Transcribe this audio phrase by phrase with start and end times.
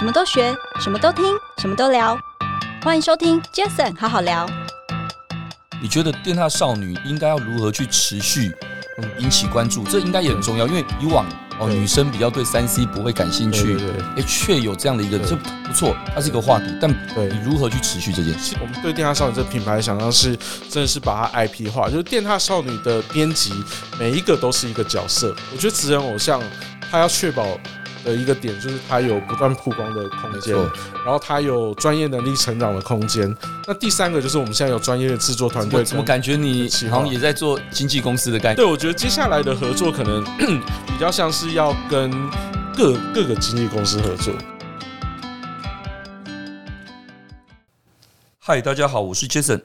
[0.00, 2.18] 什么都学，什么都听，什么都聊。
[2.82, 4.48] 欢迎收听 Jason 好好聊。
[5.78, 8.50] 你觉得电塔少女应该要如何去持续
[9.18, 9.84] 引起关注？
[9.84, 11.26] 这应该也很重要，因为以往
[11.58, 13.76] 哦女生比较对三 C 不会感兴趣，
[14.16, 16.74] 哎，却有这样的一个，这不错，它是一个话题。
[16.80, 18.56] 但你如何去持续这件事？
[18.58, 20.34] 我们对电塔少女这个品牌的想象是，
[20.70, 23.52] 真的是把它 IP 化，就是电塔少女的编辑
[23.98, 25.36] 每一个都是一个角色。
[25.52, 26.42] 我觉得职人偶像，
[26.90, 27.46] 他要确保。
[28.04, 30.56] 的一个点就是它有不断曝光的空间，
[31.04, 33.34] 然后它有专业能力成长的空间。
[33.66, 35.84] 那第三个就是我们现在有专业的制作团队。
[35.84, 38.56] 怎么感觉你好像也在做经纪公司的概念？
[38.56, 40.24] 对，我觉得接下来的合作可能
[40.88, 42.10] 比较像是要跟
[42.74, 44.32] 各各个经纪公司合作。
[48.38, 49.62] 嗨，大家好，我是 Jason。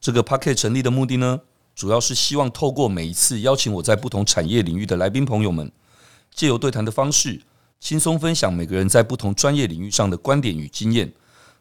[0.00, 1.40] 这个 Podcast 成立的目的呢，
[1.74, 5.70] 主要是希望透过每一次邀请我在不同产业领域的来宾朋友们，
[6.34, 7.42] 借由对谈的方式。
[7.80, 11.12] 轻松分享每个人在不同专业领域上的观点与经验。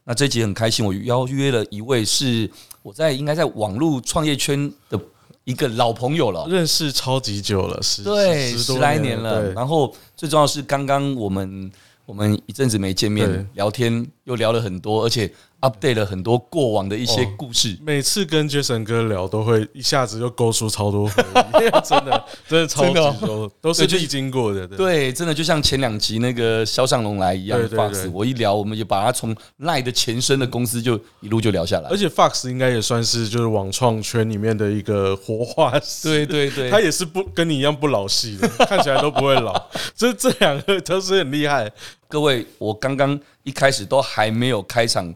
[0.04, 2.50] 那这集很开心，我邀约了一位是
[2.82, 5.00] 我在应该在网络创业圈的
[5.44, 9.52] 一个老朋友了，认识超级久了，十对十来年了。
[9.54, 11.72] 然后最重要是刚刚我们
[12.06, 15.32] 我们一阵子没见面聊天，又聊了很多，而且。
[15.66, 24.68] Update 了很多过往的一些故事，哦、每次跟 Jason 哥聊，都会一下子就勾出超多回忆， 真的，真的超级多，都是历经过的。
[24.68, 31.90] 对，真的就像前两集那个肖尚龙来一样，Fox，我一聊，我们就把他从 LINE 的前身的公司就一路就聊下来。
[31.90, 41.72] 而且 Fox 应该也算是就是网创圈里面的一个活化石，对对对，他也是不跟你一样不老戏的，看起来都不会老， 这这两个都是很厉害。
[42.08, 45.14] 各位，我刚刚一开始都还没有开场。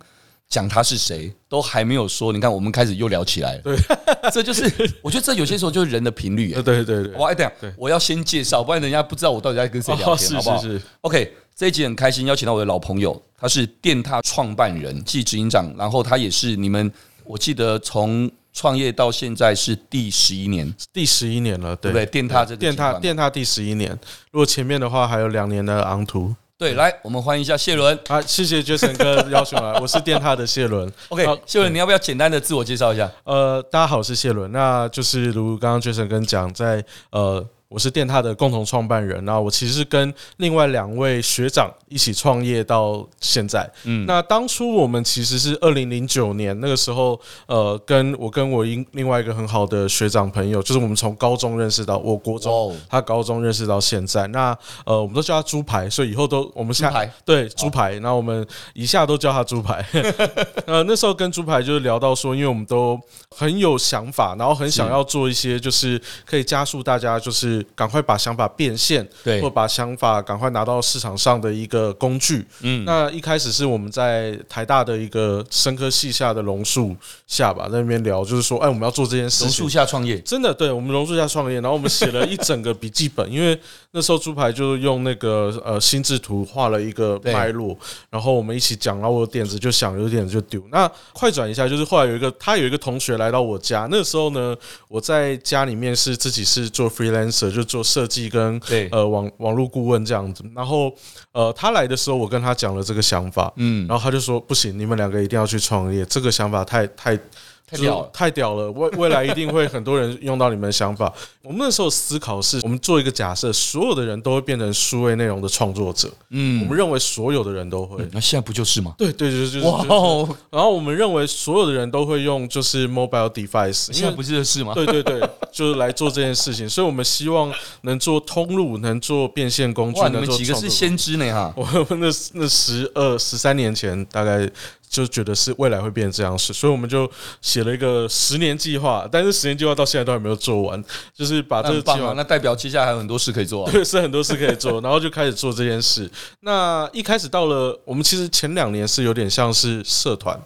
[0.49, 3.61] 讲他是谁都还没有说，你看我们开始又聊起来了。
[3.61, 3.77] 对，
[4.33, 4.63] 这就是
[5.03, 6.51] 我觉得这有些时候就是人的频率。
[6.53, 10.59] 对对对，我等下我要先介绍，不然人家不知道我到底在跟谁聊天，好不好？
[10.59, 10.85] 是是是。
[11.01, 16.91] OK，这一集很开心邀请到我的老朋友，他是电踏创办人暨执行长，然后他也是你们，
[17.23, 22.07] 我记得从创业到现在是第十一年，第十一年了，对不对？
[22.07, 23.91] 电踏这个电踏电踏第十一年，
[24.31, 26.35] 如果前面的话还有两年的昂图。
[26.59, 27.97] 对，来，我们欢迎一下谢伦。
[28.09, 30.91] 啊，谢谢 Jason 哥邀请来， 我是电塔的谢伦。
[31.07, 33.09] OK，谢伦，你要不要简单的自我介绍一下？
[33.23, 34.51] 呃，大家好，我是谢伦。
[34.51, 37.47] 那就是如刚刚 Jason 哥讲，在呃。
[37.69, 43.69] 我是电獭的共同创办人，那我其实是跟另外两位学长一起创业到现在。
[43.83, 54.25] 嗯，那当初我们其实是二零零九年那个时候，呃，跟我跟我另另外一个很好的学长朋友，就是我们从高中认识到我国中，他高中认识到现在。
[54.29, 58.43] 那呃，我们都叫他猪排，所以以后都我们下排对猪排，那我们
[58.73, 59.85] 以下都叫他猪排。
[60.65, 67.58] 呃，那时候跟猪排就是聊到说，因为我们都很有想法，然后很想要做一些就是可以加速大家就是。
[67.75, 72.45] 赶快把想法变现，对，或把想法赶快拿到市场上的一个工具。
[72.61, 76.95] 嗯，那一开始是我们在台大的一个生科系下的榕树
[77.27, 79.47] 下吧，在那边聊，就是说，哎，我们要做这件事情。
[79.47, 83.59] 榕树下创业，真的，对，我们榕树下创业，然后我们写了一整个笔记本，因为
[83.91, 87.77] 那时候猪排就是用那个呃心智图画了一个脉络，
[88.09, 90.63] 然后我们一起讲，然后我的点子就想，有点子就丢。
[90.71, 94.55] 那快转一下，就是后来有一个他有一个同学来到我家，那个时候呢，
[94.87, 97.49] 我在家里面是自己是做 freelancer。
[97.49, 98.61] 就做设计跟
[98.91, 100.93] 呃网网络顾问这样子，然后
[101.31, 107.19] 呃他来的时候，我跟他讲了这个想法，嗯，然后他就说不行，你们两个一定要去创业，这个想法太太。
[107.67, 108.71] 太屌了，太屌了！
[108.71, 111.13] 未未来一定会很多人用到你们的想法。
[111.43, 116.11] 我们那时候思考是，我们做一个假设，所有的人都会变成数位内容的创作者。
[116.29, 118.03] 嗯，我们认为所有的人都会。
[118.11, 118.95] 那现在不就是吗？
[118.97, 119.59] 对对对，就是。
[119.61, 119.85] 哇！
[120.49, 123.93] 然后我们认为所有的人都会用就是 mobile device。
[123.93, 124.73] 现在不就是吗？
[124.73, 125.21] 对对对，
[125.53, 126.67] 就是来做这件事情。
[126.67, 129.99] 所以我们希望能做通路，能做变现工具。
[130.01, 131.53] 哇，你们几个是先知呢哈！
[131.55, 134.49] 我们那那十二十三年前大概。
[134.89, 137.09] 就觉得是未来会变成这样子，所以我们就
[137.41, 140.83] 写了一个十年计划，但是十年计划到现在都还没有做完，
[141.13, 143.71] 就是把这个计划，那代表接下来还有很多事可以做啊。
[143.71, 146.09] 对，是很多事可以做，然后就开始做这件事。
[146.39, 150.39] 那一开始到了，我们其实前两年是有点像是社团，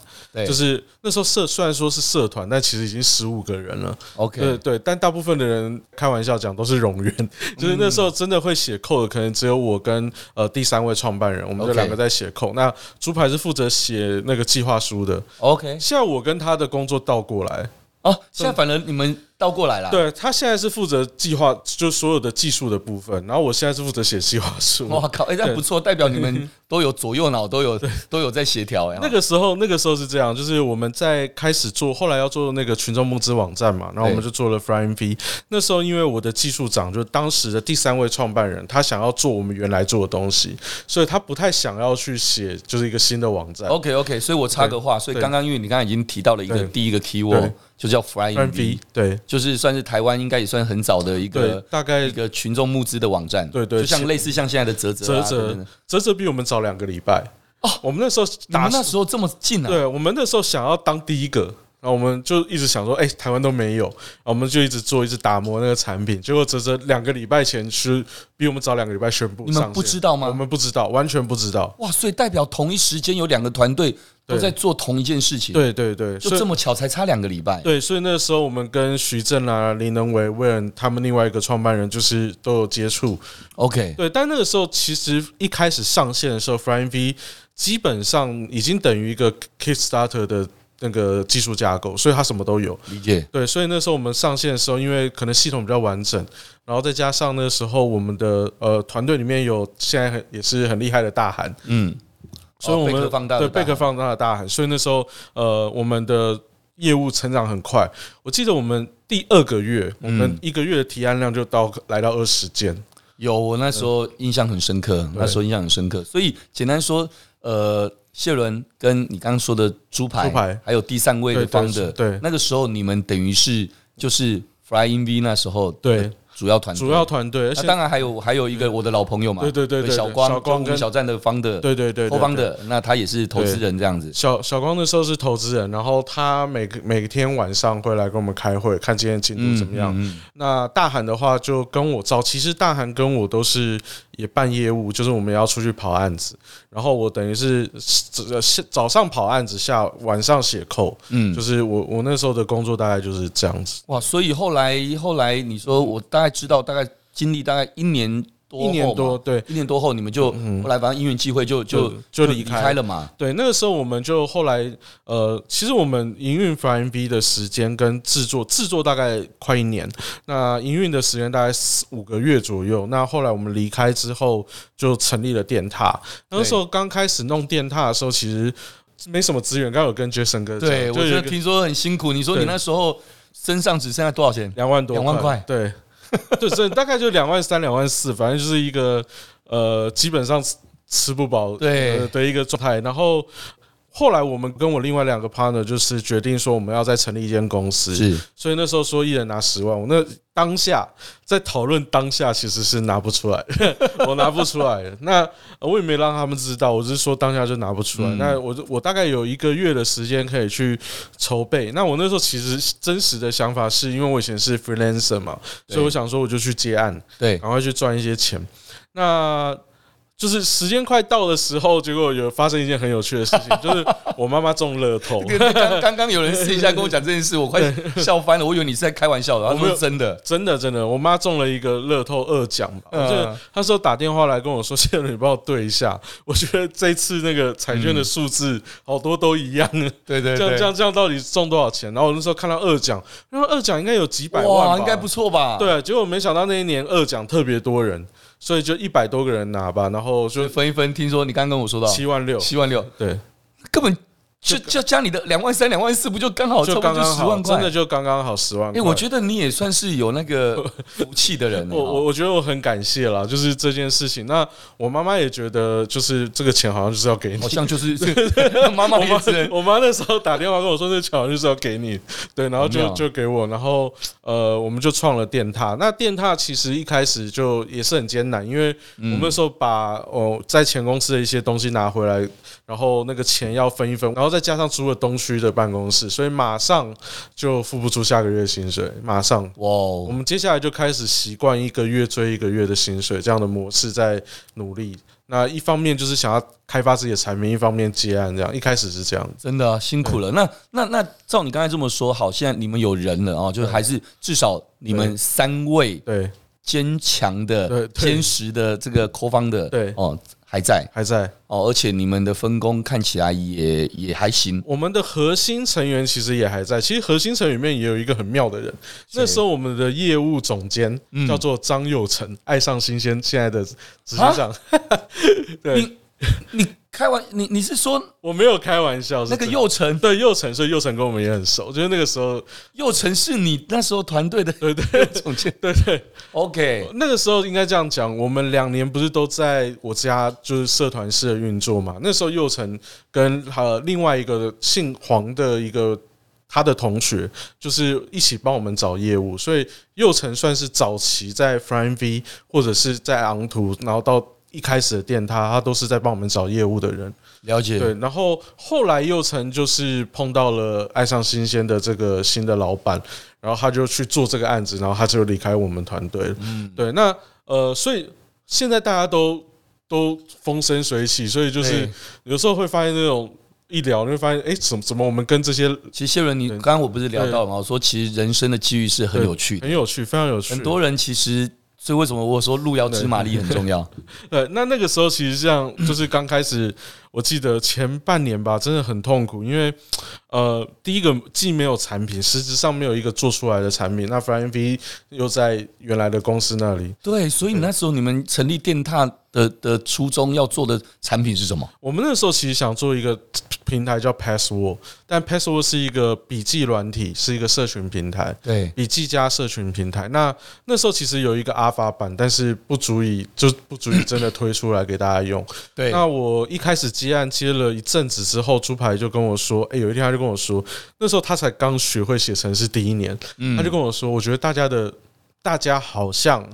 [0.46, 3.98] 就是那时候社虽然说是社团，但其实已经十五个人了。
[4.18, 12.54] OK，对对，但大部分的人开玩笑讲都是冗员， 就是那时候真的会写 code 的，可能只有我跟呃第三位创办人，我们这两个在写 code。
[12.54, 15.78] 那猪排是负责写那个计划书的，OK。
[15.80, 17.70] 现在我跟他的工作倒过来
[18.02, 19.18] 哦，现在反正你们。
[19.44, 19.90] 倒过来了。
[19.92, 24.88] 对，他现在是负责计划，就所有的技术的部分，然后我现在是负责写计划书。
[24.88, 27.78] 哇靠，哎，那不错，代表你们都有左右脑，都有
[28.10, 28.88] 都有在协调。
[28.88, 35.18] 哎，那个时候，那个时候是这样，就是我们在开始做，后来要做那个群众募资网站嘛，然后我们就做了 Flying V。
[35.50, 40.56] 那时候因为我的技术长，就是当时的第三位创办人，他想要做我们原来做的东西，
[40.88, 43.68] 所以他不太想要去写就是一个新的网站。
[43.68, 47.52] OK OK，所以我插个话，所以刚刚因为你刚刚已经提到了一个第一个 keyword。
[47.76, 57.24] 就叫 Flying V，对，就是算是台湾应该也算很早的一个大概一个群众募资的网站，对对，就像类似像现在的泽泽泽泽泽比我们早两个礼拜
[57.62, 61.46] 哦，我们那时候打那时候这么近啊，对，我们那时候想要当第一个，
[61.82, 63.92] 然后我们就一直想说，哎，台湾都没有，
[64.22, 68.06] 我们就一直做，一直打磨那个产品，结果泽泽两个礼拜前是
[68.38, 70.28] 比我们早两个礼拜宣布，你们不知道吗？
[70.28, 73.96] 我们不知道，完全不知道，哇，所以代表同一时间有两个团队。
[74.26, 77.60] 都在做同一件事情，对对对，就这么巧，才差两个礼拜。
[77.62, 83.20] 对，所以那时候我们跟徐正啊、林能维、威恩他们另外一个创办人，就是都有接触。
[83.56, 87.16] OK，对，但那个时候其实一开始上线的时候，Flying V
[87.54, 89.30] 基本上已经等于一个
[89.60, 90.48] Kickstarter 的
[90.80, 92.80] 那个技术架构，所以它什么都有。
[92.92, 93.28] 理解。
[93.30, 96.26] 对，所以那时候我们上线的时候，因为可能系统比较完整，
[96.64, 101.94] 然后再加上那时候我们的呃团队里面有现在很也是很厉害的大韩，嗯。
[102.64, 106.40] 所以我们对贝壳放大的大喊，所以那时候呃，我们的
[106.78, 107.86] 业务成长很快。
[108.24, 112.74] 我记得我们第二个月，我们一个月的提案量就到来到二十件。
[113.18, 116.02] 有，我那时候印象很深刻，那时候印象很深刻。
[116.06, 117.08] 所以简单说，
[117.42, 126.10] 呃，谢伦跟你刚刚说的猪排，猪排还有第三位的方的，对，那个时候你们等于是就是 Flying V 那时候对。
[126.36, 134.12] 主要团主要团队，那当然还有还有一个我的老朋友嘛，对对对，小光小光跟小站的方的，对对对，后方的，那他也是投资人这样子。
[134.12, 139.96] 小小光那时候是投资人，然后他每个每天晚上会来跟我们开会，看今天进度怎么样。
[140.34, 143.80] 那大韩的话就跟我早，其实大韩跟我都是
[144.18, 146.36] 也办业务，就是我们要出去跑案子，
[146.72, 153.84] 然后我等于是早早上跑案子，下晚上写扣，嗯，就是我我那时候的工作大概就是这样子。
[153.86, 156.23] 哇，所以后来后来你说我大。
[156.24, 163.10] 大概知道，大概经历大概一年多，一年多，对，一年多后，你们就后来反正因缘机会就就就离开了嘛。
[163.18, 164.72] 对，那个时候我们就后来
[165.04, 169.90] 呃，其实我们营运 Flying V 的时间跟制作制作大概快一年，
[170.26, 172.88] 那营运的时间大概四五个月左右。
[172.88, 174.48] 那后来我们离开之后，
[174.78, 176.00] 就成立了电塔。
[176.30, 178.54] 那个时候刚开始弄电塔的时候，其实
[179.10, 179.70] 没什么资源。
[179.70, 182.14] 刚刚有跟 Jason 哥讲，对，我觉得听说很辛苦。
[182.14, 182.98] 你说你那时候
[183.34, 184.50] 身上只剩下多少钱？
[184.56, 185.74] 两万多，两万块，对。
[186.40, 189.04] 对，这大概就两万三、两万四，反正就是一个
[189.48, 190.44] 呃，基本上
[190.88, 192.80] 吃不饱对的一个状态。
[192.82, 193.26] 然后
[193.94, 197.96] 后来我们跟我另外两个 partner 就是决定说，我们要再成立一间公司。
[197.96, 200.04] 是，所以那时候说一人拿十万，我那。
[200.36, 200.84] 当下
[201.24, 203.46] 在讨论，当下其实是拿不出来，
[204.08, 204.84] 我拿不出来。
[205.02, 205.30] 那
[205.60, 208.10] 我也没让他们知道，我只是说当下就拿不出来。
[208.16, 210.76] 那我我大概有一个月的时间可以去
[211.20, 211.72] 筹备。
[211.74, 218.44] 那我那时候其实真实的想法是因为我以前是 freelancer 嘛，所以我想说我就去接案，对，赶快去赚一些钱。
[218.94, 219.56] 那。
[220.24, 223.86] 就是时间快到的时候，结果有发生一件很有趣的事情， 就是
[224.16, 225.22] 我妈妈中乐透。
[225.84, 227.62] 刚刚有人私底下跟我讲这件事，我快
[227.98, 228.46] 笑翻了。
[228.46, 233.06] 我以为你是在开玩笑的，他说真的，真的，真的，我妈中了一个乐透二奖吧。
[233.06, 236.00] 就她说打电话来跟我说：“谢谢你帮我对一下。
[236.24, 239.70] ”我觉得这次那个彩券的数字好多都一样。
[240.06, 241.94] 对对，这样这样这样到底中多少钱？
[241.94, 245.58] 然后我那时候看到二奖，然后二奖应该有几百万，应该不错吧？
[245.60, 248.08] 对，结果没想到那一年二奖特别多人。
[248.44, 250.94] 所以就一百多个人拿吧，然后就分一分。
[250.94, 253.18] 听说你刚刚跟我说到七万六，七万六，对，
[253.72, 253.96] 根本。
[254.44, 256.66] 就就加你的两万三、两万四，不就刚好？
[256.66, 258.78] 就刚刚十万块，真的就刚刚好十万块。
[258.78, 261.66] 哎，我觉得你也算是有那个 福气的人。
[261.72, 264.26] 我我我觉得我很感谢啦，就是这件事情。
[264.26, 264.46] 那
[264.76, 267.98] 我妈妈也觉得，就是这个钱好像就是要给你，好像就是
[268.76, 269.22] 妈妈我妈。
[269.50, 271.98] 我妈那时候打电话跟我说，这个钱好像就是要给你，
[272.36, 275.78] 对，然后就就给我，然后呃，我们就创了电踏。
[275.80, 282.28] 那电踏其实一开始就也是很艰难，因为我们那时候把哦在前公司的一些东西拿回来。
[282.66, 286.92] 然后那个钱要分一分，然后再加上租了东区的办公室，所以马上
[287.36, 288.92] 就付不出下个月薪水。
[289.04, 294.20] 马上哇，我们接下来就开始习惯一个月追一个月的薪水这样的模式，在
[294.56, 294.98] 努力。
[295.28, 298.56] 那一方面就是想要开发自己的产品，一方面接案这样。
[298.56, 300.32] 一开始是这样，真的、啊、辛苦了。
[300.32, 306.32] 那那那照你刚才这么说，好，现在你们有人了啊，就是还是至少你们三位对。
[306.64, 310.18] 坚强的、坚实的这个 co-founder，对哦。
[310.54, 314.62] 还在，还在哦，而且你们的分工看起来也也还行。
[314.68, 318.72] 我们的核心成员其实也还在，其实核心成员里面也有一个很妙的人。
[319.14, 324.56] 那时候我们的业务总监叫做张佑成，爱上新鲜现在的执行长。
[325.64, 325.98] 对，你
[326.52, 326.68] 你。
[326.94, 329.26] 开玩你你是说我没有开玩笑？
[329.26, 331.72] 那个佑成对佑成，所以佑成跟我们也很熟。
[331.72, 332.40] 就是那个时候，
[332.74, 336.06] 佑成是你那时候团队的对对 总监对对。
[336.34, 341.98] OK，那个时候应该这样讲，我们两年不是都在我家就是社团式的运作嘛？
[342.00, 346.00] 那时候佑成跟呃另外一个姓黄的一个
[346.48, 347.28] 他的同学，
[347.60, 354.24] 就是一起帮我们找业务，所以佑成算是早期在 Flying V 或者是在昂图，然后到。
[354.54, 357.80] 一开始的店他，他都是在帮我们找业务的人，了解。
[357.80, 363.02] 对，然后后来又曾就是碰到了爱上新鲜的这个新的老板，
[363.42, 366.36] 然后他就去做这个案子，然后他就离开我们团队了。
[366.42, 366.92] 嗯，对。
[366.92, 367.14] 那
[367.46, 368.08] 呃，所以
[368.46, 369.44] 现在大家都
[369.88, 371.90] 都风生水起，所以就是
[372.24, 373.36] 有时候会发现那种
[373.70, 377.56] 一聊，你会发现，哎，怎么怎么我们跟这些，其实谢伦，你刚刚我不是聊到吗？
[377.56, 380.54] 我说其实人生的机遇是很有趣的，很有趣，非常有趣。
[380.54, 381.50] 很多人其实。
[381.86, 383.86] 所以为什么我说路遥知马力很重要？
[384.32, 386.74] 对，那那个时候其实像就是刚开始，
[387.14, 389.72] 我记得前半年吧，真的很痛苦，因为
[390.32, 394.80] 呃，第一个既没有产品，实质上没有一个做出来的产品，那 Flying V
[395.10, 396.96] 又在原来的公司那里。
[397.04, 401.70] 对，所以那时候你们成立电踏的的初衷要做的产品是什么？
[401.80, 403.20] 我们那时候其实想做一个。
[403.66, 404.78] 平台叫 Password，
[405.08, 408.36] 但 Password 是一个笔记软体，是一个社群平台。
[408.44, 410.08] 对，笔记加社群平台。
[410.10, 415.44] 那那时候其实有一个 Alpha 版，但是不足以，就不足以真的推出来给大家用。
[415.74, 415.92] 对。
[415.92, 420.64] 那我一开始接案接了一阵子之后，猪排就跟我说：“哎，有一天他就跟我说，
[421.00, 423.18] 那时候他才刚学会写程式第一年，
[423.58, 424.94] 他就跟我说，我觉得大家的
[425.42, 426.48] 大家好像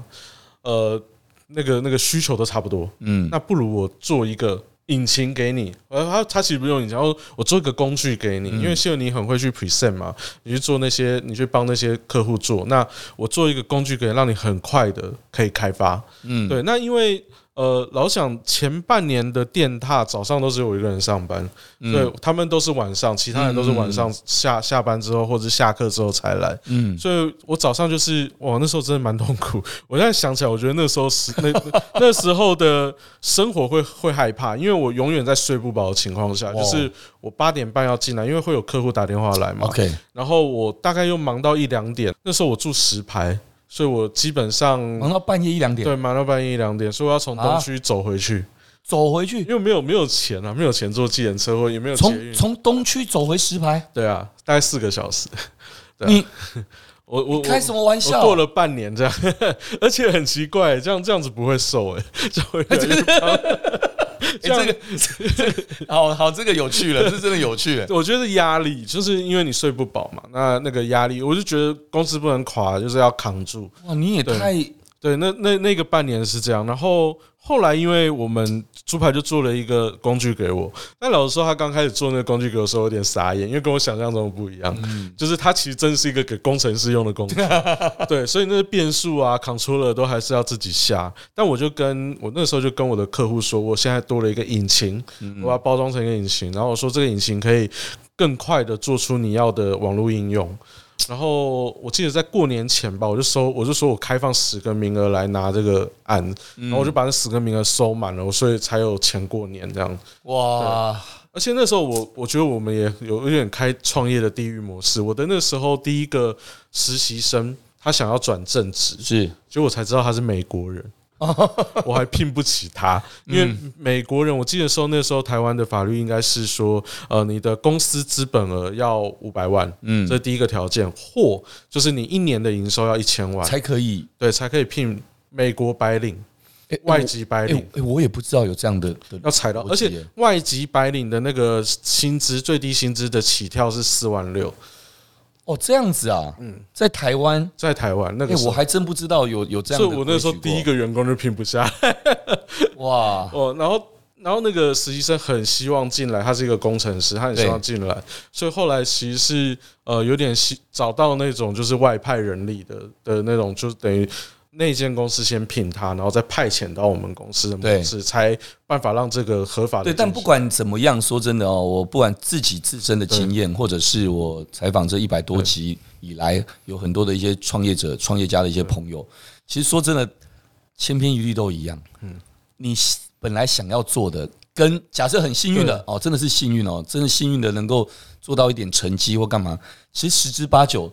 [0.63, 1.01] 呃
[1.47, 2.89] 那个那个需求都差不多。
[2.99, 12.83] 嗯，那不如我做一个。”引擎给你，呃，他他其实不用引擎，然后我做一个工具给你，因为现在你很会去 present 嘛，你去做那些，你去帮那些客户做，那
[13.15, 17.23] 我做一个工具给你，让你很快的可以开发，嗯，对，那因为。
[17.59, 21.41] 呃，老想前半年的电踏早上都是我一个人上班，
[21.81, 29.61] 所以，他们都是晚上，其他人都是晚上下下班之后或者下课之后才来，嗯，所以我早上就是哇，那时候真的蛮痛苦。
[29.89, 31.51] 我现在想起来，我觉得那时候是 那
[31.95, 36.89] 那时候的生活会会害怕，因为我永远在睡不饱的情况下，就是
[37.19, 43.37] 我八点半要进来，因为会有客户打电话来嘛，OK，然后我大概又忙到一两点，那时候我住石牌。
[43.71, 48.43] 所以我基本上忙到半夜一两点，对，忙到半夜一两点，所以我要从东区走回去，
[48.83, 55.29] 走回去，因为没有没有钱啊，没有钱坐计程车，或也没有从从东区走回石牌，对啊，大概四个小时。
[56.07, 56.25] 你
[57.05, 58.21] 我我开什么玩笑？
[58.21, 59.13] 过了半年这样，
[59.81, 62.65] 而且很奇怪，这样这样子不会瘦哎，就会。
[64.41, 64.75] 这个
[65.87, 67.85] 好好，这个有趣了， 这真的有趣。
[67.89, 73.69] 我觉得压力就是因为你睡不饱嘛，那那个压力，我就觉得公司不能垮，就是要扛住。
[73.85, 74.53] 哇，你也太
[74.99, 77.17] 对，那那那个半年是这样，然后。
[77.41, 84.77] 后来，因为我们猪排就做了一个工具给我，但老实说，他刚开始做那个工具给我的时候有点傻眼，因为跟我想象中的不一样。
[84.83, 87.35] 嗯，就是它其实真是一个给工程师用的工具，
[88.09, 91.11] 对，所以那个变数啊、controller 都还是要自己下。
[91.33, 95.01] 但我就跟我那时候就跟我的客户说，我现在多了一个引擎，
[95.41, 97.71] 我把它包装成一个引擎，然后我说这个引擎可以
[98.17, 100.55] 更快的做出你要的网络应用。
[101.07, 106.23] 然后我记得在过年前吧，我就收，我就说我开放十个名额来拿这个案，
[106.55, 109.97] 然后我就把那十个名额收满了，所以才有钱过年这样。
[110.23, 111.01] 哇！
[111.31, 114.99] 而且那时候我我觉得我们也有有点开创业的地狱模式。
[114.99, 116.35] 我的那时候第一个
[116.71, 120.83] 实习生，他想要转正职，是，结果我才知道他是美国人。
[121.85, 133.45] 我还聘不起他，因为美国人，我记得说那时候台湾的法律应该是说，呃，你的公司资本额要五百万，嗯，这是第一个条件，或就是你一年的营收要一千万。
[133.45, 136.17] 才可以，对，才可以聘美国白领，
[136.83, 144.53] 外籍白领，哎，我也不知道有这样的，要踩到，而且外籍白领的那个薪资最低薪资的起跳是四万六。
[145.49, 149.87] 哦，这样子啊，嗯，在台湾，在台湾，那个我还真不知道有有这样的。
[149.87, 151.67] 所以我那时候第一个员工就聘不下，
[152.77, 153.83] 哇，哦，然后
[154.17, 164.07] 然后那个实习生很希望进来，他是一个工程师，他很希望进来，所以后来其实是呃有点希找到那种就是外派人力的的那种，就等于。
[164.51, 169.83] 那间公司先聘他，然后再派遣到我们公司的模式，才办法让这个合法的。
[169.85, 179.07] 对，但不管怎么样，说真的哦，我不管自己自身的经验，或者是我采访这一百多集以来，有很多的一些创业者、创业家的一些朋友，
[179.45, 180.09] 其实说真的，
[180.75, 181.79] 千篇一律都一样。
[182.01, 182.15] 嗯，
[182.57, 182.73] 你
[183.19, 187.87] 本来想要做的，跟假设很幸运的哦，真的是幸运哦，真的幸运的能够
[188.19, 189.59] 做到一点成绩或干嘛，
[189.93, 190.91] 其实十之八九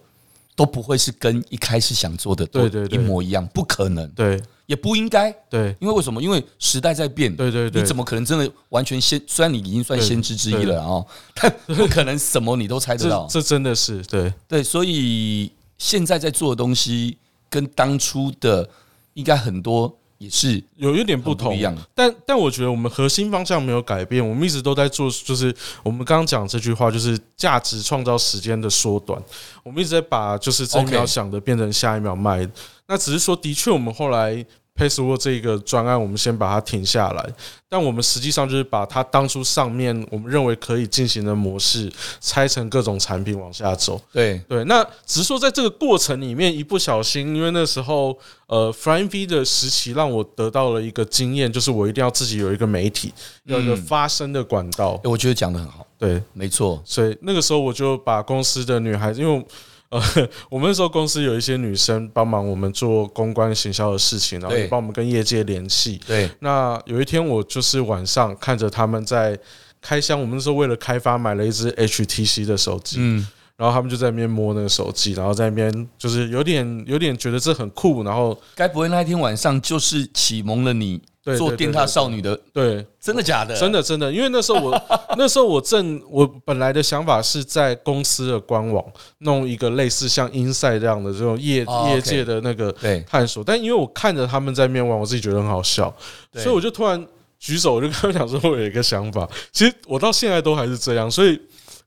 [0.57, 4.09] 都不会是跟一开始想做的对对一模一样，不可能。
[4.11, 4.43] 对。
[4.67, 6.21] 也不应该，对，因为为什么？
[6.21, 9.23] 因为时代在变，对对对，你怎么可能真的完全先？
[9.25, 17.17] 虽然你已经算先知之一了啊，但不可能什么你都猜得到， 这真的是对对，所以现在在做的东西
[17.49, 18.69] 跟当初的
[19.15, 21.59] 应该很多也是有一点不同，
[21.95, 29.23] 但但我觉得我们核心方向没有改变，我们一直都在做，就是我们刚刚讲这句话，就是价值创造时间的缩短，
[29.63, 32.49] 我们一直在把就是这一秒想的变成下一秒卖。
[32.87, 34.45] 那只是说，的确，我们后来
[34.77, 37.33] Password 这个专案，我们先把它停下来。
[37.69, 41.91] 但我们实际上就是把它当初上面我们认为可以进行的模式
[42.21, 44.01] 拆成各种产品往下走。
[44.13, 48.17] 对对，那只是说在这个过程里面，一不小心，因为那时候
[48.47, 53.13] 呃，Flying V 的时期让我得到了一个经验，就是我一定要自己有一个媒体，
[53.45, 55.01] 有一个发声的管道。
[55.03, 55.85] 我觉得讲的很好。
[55.99, 56.81] 对，没错。
[56.85, 59.45] 所以那个时候我就把公司的女孩子，因为。
[59.91, 60.01] 呃，
[60.51, 66.01] 我们那时候公司有一些女生帮忙我们做公关行销的事情，然后也帮我们跟业界联系。
[66.07, 69.39] 对，那有一天我就是晚上看着他们在
[69.81, 73.27] 开箱，我们那时候为了开发买了一只 HTC 的手机，嗯，
[73.57, 81.01] 然后他们就在那边摸那个手机，然后在那边就是有点有点觉得这很酷，然后该不会那一天晚上就是启蒙了你？
[81.35, 83.59] 做电塔少女的，对，真的假的？
[83.59, 84.83] 真的真的，因为那时候我
[85.17, 88.85] 那时候我正我本来的想法是在公司的官网
[89.19, 92.73] 弄一个类似像 Inside 这样的这种业业界的那个
[93.09, 95.93] 探索，但因为我看着他们在面玩，我自己觉得很好笑，
[96.35, 97.05] 所以我就突然
[97.41, 99.29] 举手，我就跟他讲说，我有一个想法。
[99.51, 101.41] 其实我到现在都还是这样，所以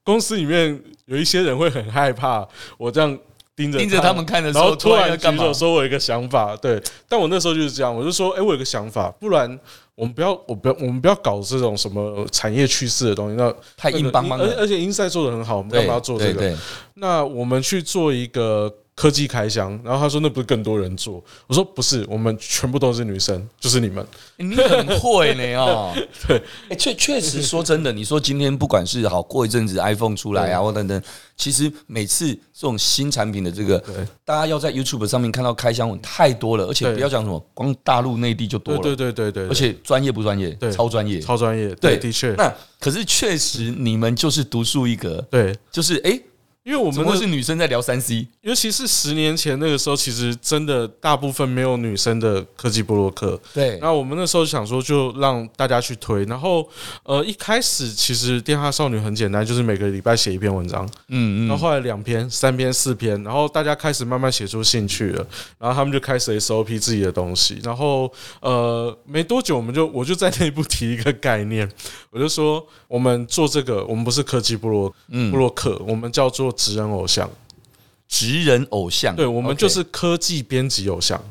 [0.03, 2.45] 公司里面有一些人会很害怕
[2.77, 3.17] 我这样。
[3.59, 9.59] 盯着盯着他们看的时候，然后突然举手说：“我有一个想法。”对，但我那时候就是这样，我就说：“哎，我有个想法，不然
[9.95, 14.45] 我们不要，我不要，我们不要搞这种什么产业趋势的东西，那太硬邦邦了。
[14.45, 16.57] 而而且 Inside 做的很好，我们干嘛要做这个？
[16.93, 24.05] 那我们去做一个。”科技开箱，然后他说：“那不是更多人做？”我说：“不是，我们全部都是女生，就是你们。
[24.39, 25.95] 欸、你很会呢哦。
[26.27, 26.43] 对，
[26.75, 31.01] 确确实说真的，你说今天不管是好过一阵子 iPhone 出来啊，或等等，
[31.37, 33.81] 其实每次这种新产品的这个，
[34.25, 38.81] 大家要在 YouTube 上面看到开箱文太多了，而且不要讲什么，光大陆内地就多了。
[38.81, 40.49] 对对对对，而且专业不专业？
[40.59, 41.73] 对，超专业，超专业。
[41.75, 42.33] 对，的确。
[42.33, 45.25] 那可是确实你们就是独树一格。
[45.31, 46.09] 对，就是哎。
[46.09, 46.23] 欸
[46.63, 53.39] 因为我们都是女生在聊三 C，尤其是十年前那个时候，其实真的大部分没有女生的科技部落客。
[53.53, 56.25] 对，那我们那时候想说，就让大家去推。
[56.25, 56.67] 然后，
[57.03, 60.85] 呃，一开始其实电话少女很简单，就是每个礼拜写一篇文章。
[61.07, 61.47] 嗯嗯。
[61.47, 65.25] 然后后来两篇、三篇、四篇，然后大家开始慢慢写出兴趣了。
[65.57, 67.59] 然后他们就开始 SOP 自己的东西。
[67.63, 71.67] 然后，呃，没多久，我们就我就在内部提一个概念，
[72.11, 76.48] 我就说，我们做这个，我们不是科技部落，嗯，部落客，我们叫做。
[76.51, 77.29] 职人偶像，
[78.07, 81.21] 职人偶像，对，我们就是科技编辑偶像。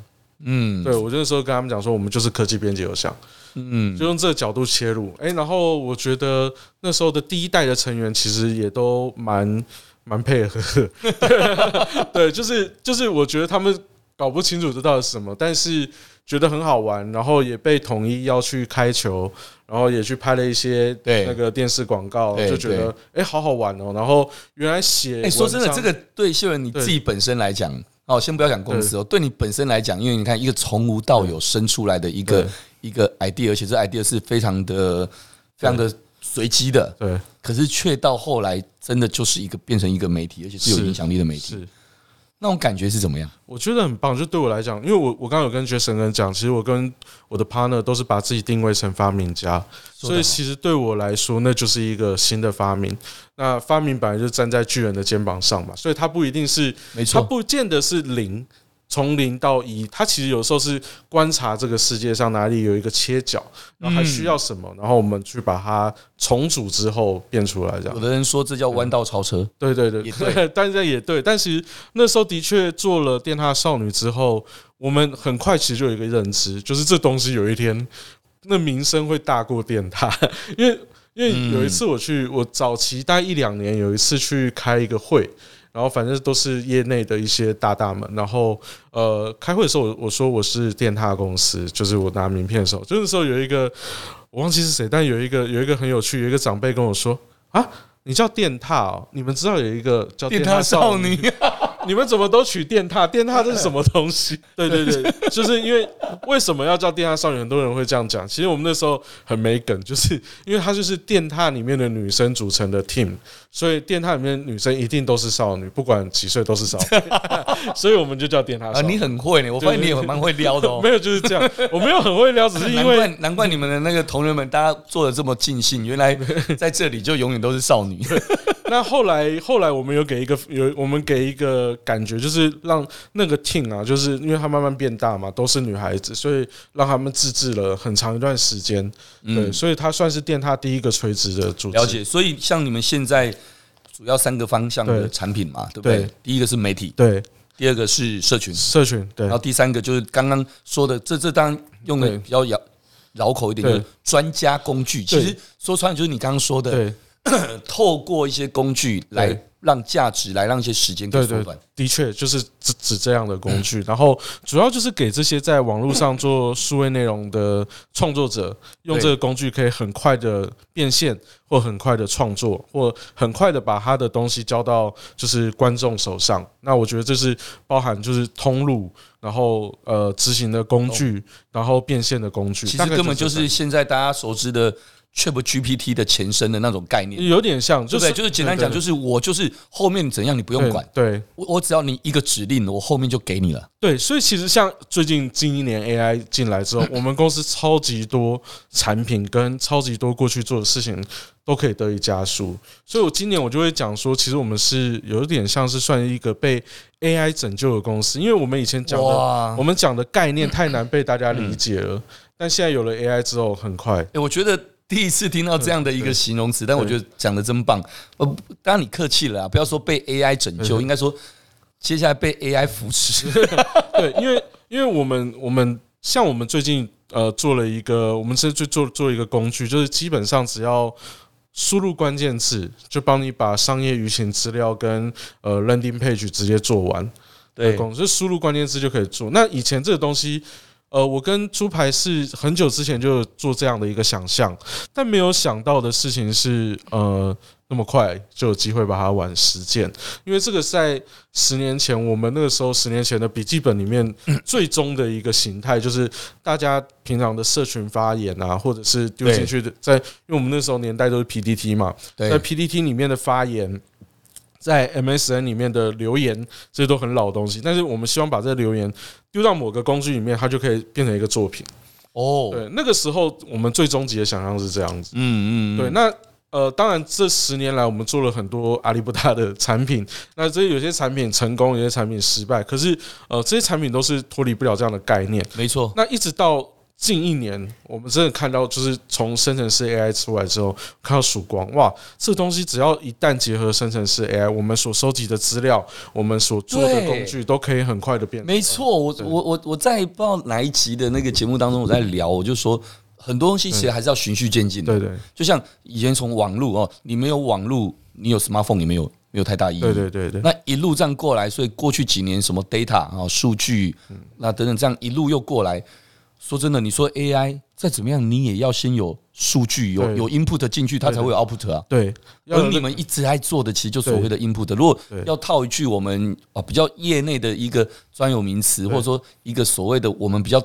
[0.40, 3.14] 嗯，对，我那时候跟他们讲说，我们就是科技编辑偶像。
[3.54, 5.12] 嗯，就用这个角度切入。
[5.18, 9.64] 哎，然后我觉得那时候的第一代的成员其实也都蛮
[10.04, 10.60] 蛮配合
[11.02, 12.06] 的。
[12.12, 13.76] 对，就是就是，我觉得他们
[14.18, 15.88] 搞不清楚这到底是什么，但是
[16.26, 19.32] 觉得很好玩，然后也被统一要去开球。
[19.70, 23.92] 然后也去拍了一些那个电视广告，就觉得哎，好好玩哦。
[23.92, 27.70] 然后原来写哎，说真的，这个对秀文你自己本身来讲，
[28.06, 32.48] 哦，先不要讲公司哦，对你本身来讲，因为你看一个从无到有生出来的一个
[32.80, 35.06] 一个 idea，而且这 idea 是非常的
[35.58, 37.20] 非常的随机的，对。
[37.42, 41.58] 可是却到后来真的就是一个变成一个媒体，而且是有影响力的媒体。
[42.40, 43.28] 那种感觉是怎么样？
[43.44, 44.16] 我觉得很棒。
[44.16, 46.92] 就对我来讲，因为我我刚刚有跟 Jason 跟讲，其实我跟
[47.28, 52.96] 我的 partner 都是把自己定位成发明家，所以其实对我来说，那就是一个新的发明。
[53.36, 58.46] 那发明本来就站在巨人的肩膀上嘛，所以它不一定是，没错，它不见得是零。
[58.88, 63.44] 从零到一，他其实有时候是观察这个世界上哪里有一个切角，
[63.76, 67.78] 然后还需要什么，然后我们去把它重组之后变出来。
[67.80, 71.20] 这样，有的人说这叫弯道超车，对对对， 对，但是也对。
[71.20, 74.42] 但是那时候的确做了电塔少女之后，
[74.78, 77.86] 我们很快其实就有一个认知，就是这东西有一天
[78.44, 80.10] 那名声会大过电塔，
[80.56, 80.80] 因为
[81.12, 85.28] 因为有一次我去，我早期待一两年有一次去开一个会。
[85.78, 88.60] 然后反正都是业内的一些大大们，然后
[88.90, 93.70] 呃，开会的时候我我说我是电踏公司，就是我拿名片的时候，就那时候有一个
[94.30, 97.16] 我忘记是谁，但有一个有一个很有趣，有一个长辈跟我说
[97.50, 97.64] 啊，
[98.02, 101.16] 你叫电踏哦，你们知道有一个叫电踏少女，
[101.88, 103.06] 你们怎么都取电獭？
[103.08, 104.38] 电獭 这是什么东西？
[104.54, 105.88] 对 对对， 就是因为
[106.26, 107.38] 为什么要叫电獭少女？
[107.38, 108.28] 很多人会这样讲。
[108.28, 113.16] 其实我们那时候很没梗，就是因为它就是电獭里面的女生组成的 team，
[113.50, 118.86] 所以电獭里面女生一定都是少女，不管几岁都是少女，所以我们就叫电獭少女。
[118.86, 120.80] 啊，你很会呢，我发现你也蛮会撩的哦。
[120.82, 126.14] 没有，就是这样，我没有很会撩，只是因为难怪，难怪你们的那个同仁们，大家做的这么尽兴，原来
[126.58, 127.98] 在这里就永远都是少女。
[128.70, 138.92] 那后来，后来我们有给一个有，我们给一个感觉，就是让那个 team 啊，就是因为它慢慢变大嘛，都是女孩子，所以让他们自制了很长一段时间。
[139.24, 141.78] 对，所以它算是电獭第一个垂直的组织。
[141.78, 142.04] 了解。
[142.04, 143.34] 所以像你们现在
[143.96, 146.08] 主要三个方向的产品嘛，对不对？
[146.22, 147.22] 第一个是媒体，对；
[147.56, 152.60] 第二个是社群，社群，对；然后第三个就是刚刚说的，这这当然用的比较绕
[153.14, 155.02] 绕口一点，就是专家工具。
[155.02, 156.92] 其实说穿了就是你刚刚说的。
[157.24, 161.58] 对 透过一些工具来让价值，来让一些时间可以缩短。
[161.74, 163.80] 的确，就是指指这样的工具。
[163.82, 176.44] 然后主要就是给这些在网络上做数位内容的创作者，用这个工具可以很快的变现，或很快的创作，或很快的把他的东西交到就是观众手上。
[176.60, 182.66] 那我觉得这是包含就是通路，然后呃执行的工具，然后变现的工具。
[182.66, 184.72] 其实根本就是现在大家熟知的。
[185.18, 188.12] ChatGPT 的前身的那种概念，有点像，就是对？
[188.12, 193.68] 就是简单讲，就是我就是后面怎样你不用管，对，我我只要你一个指令，我后面就给你了。
[193.80, 201.04] 对，所以其实像最近近一年 AI 进来之后， 我们公司超级多产品跟超级多过去做的事情
[201.44, 202.56] 都可以得以加速。
[202.86, 206.62] 所以我今年我就会讲说，其实我们是有点像是算一个被
[207.00, 209.06] AI 拯救的公司，因为我们以前讲的
[209.58, 212.00] 我们讲的概念太难被大家理解了，
[212.36, 214.06] 但现在有了 AI 之后，很快。
[214.12, 214.56] 哎，我觉得。
[214.88, 217.78] 第一次听到这样的一个形容词，但我觉得讲的真棒。
[218.16, 221.14] 呃，当然你客气了啊，不要说被 AI 拯救，应该说
[221.78, 223.30] 接下来被 AI 扶持。
[223.92, 230.90] 对，因为因为我们我们像我们最近呃做了一个，我们是做做做一个工具，就是基本上只要
[231.52, 237.12] 输入关键字，就帮你把商业舆情资料跟呃 landing page 直接做完。
[237.54, 239.28] 对，就输入关键字就可以做。
[239.32, 240.42] 那以前这个东西。
[240.90, 244.56] 呃，我跟猪排是很久之前就做这样的一个想象，
[244.92, 247.36] 但没有想到的事情是，呃，
[247.68, 249.92] 那么快就有机会把它玩实践。
[250.24, 251.00] 因为这个在
[251.34, 254.14] 十年前，我们那个时候十年前的笔记本里面
[254.46, 256.10] 最终的一个形态，就是
[256.42, 263.78] 大家平常的社群发言啊，或者是丢进去的，在因为我们那时候年代都是 P D T 嘛，在 P D T 里面的发言。
[264.60, 266.34] 在 MSN 里面的留言，
[266.72, 268.92] 这些都很老的东西，但是我们希望把这个留言
[269.32, 271.64] 丢到某个工具里面，它就可以变成一个作品。
[272.12, 275.12] 哦，对，那个时候我们最终极的想象是这样子。
[275.14, 275.90] 嗯嗯，对。
[275.90, 276.12] 那
[276.50, 285.44] 呃，当然这十年来我们做了很多阿里不达的产品，那这有些产品成功，有些产品失败，可是呃，这些产品都是脱离不了这样的概念。
[285.56, 285.92] 没错。
[285.96, 286.66] 那一直到。
[286.98, 291.64] 近一年，我们真的看到，就是从生成式 AI 出来之后，看到曙光。
[291.74, 298.44] 哇，这东西只要一旦结合生成式 AI，我们所收集的资料，我们所做的工具，都可以很快的变。
[298.44, 302.78] 没错，我我我我在不知道哪一集的那个节目当中，我在聊，我就说
[303.16, 304.98] 很多东西其实还是要循序渐进的。
[304.98, 309.80] 对对，就像以前从网络哦，你没有网络，你有 smartphone 也没有没有太大意义。
[309.80, 313.94] 对对对对，那一路这样过来，所以过去几年什么 data 啊、数据，
[314.36, 315.80] 那等等这样一路又过来。
[316.38, 321.84] 说真的，你说 AI 再怎么样，你也要先有数据，有有 input 进去，它才会有 output 啊。
[321.88, 322.14] 对，
[322.46, 324.74] 而你们一直在做的，其实就所谓的 input。
[324.74, 330.62] 如果要套一句我们啊比较业内的一个专有名词，或者说一个所谓的我们比较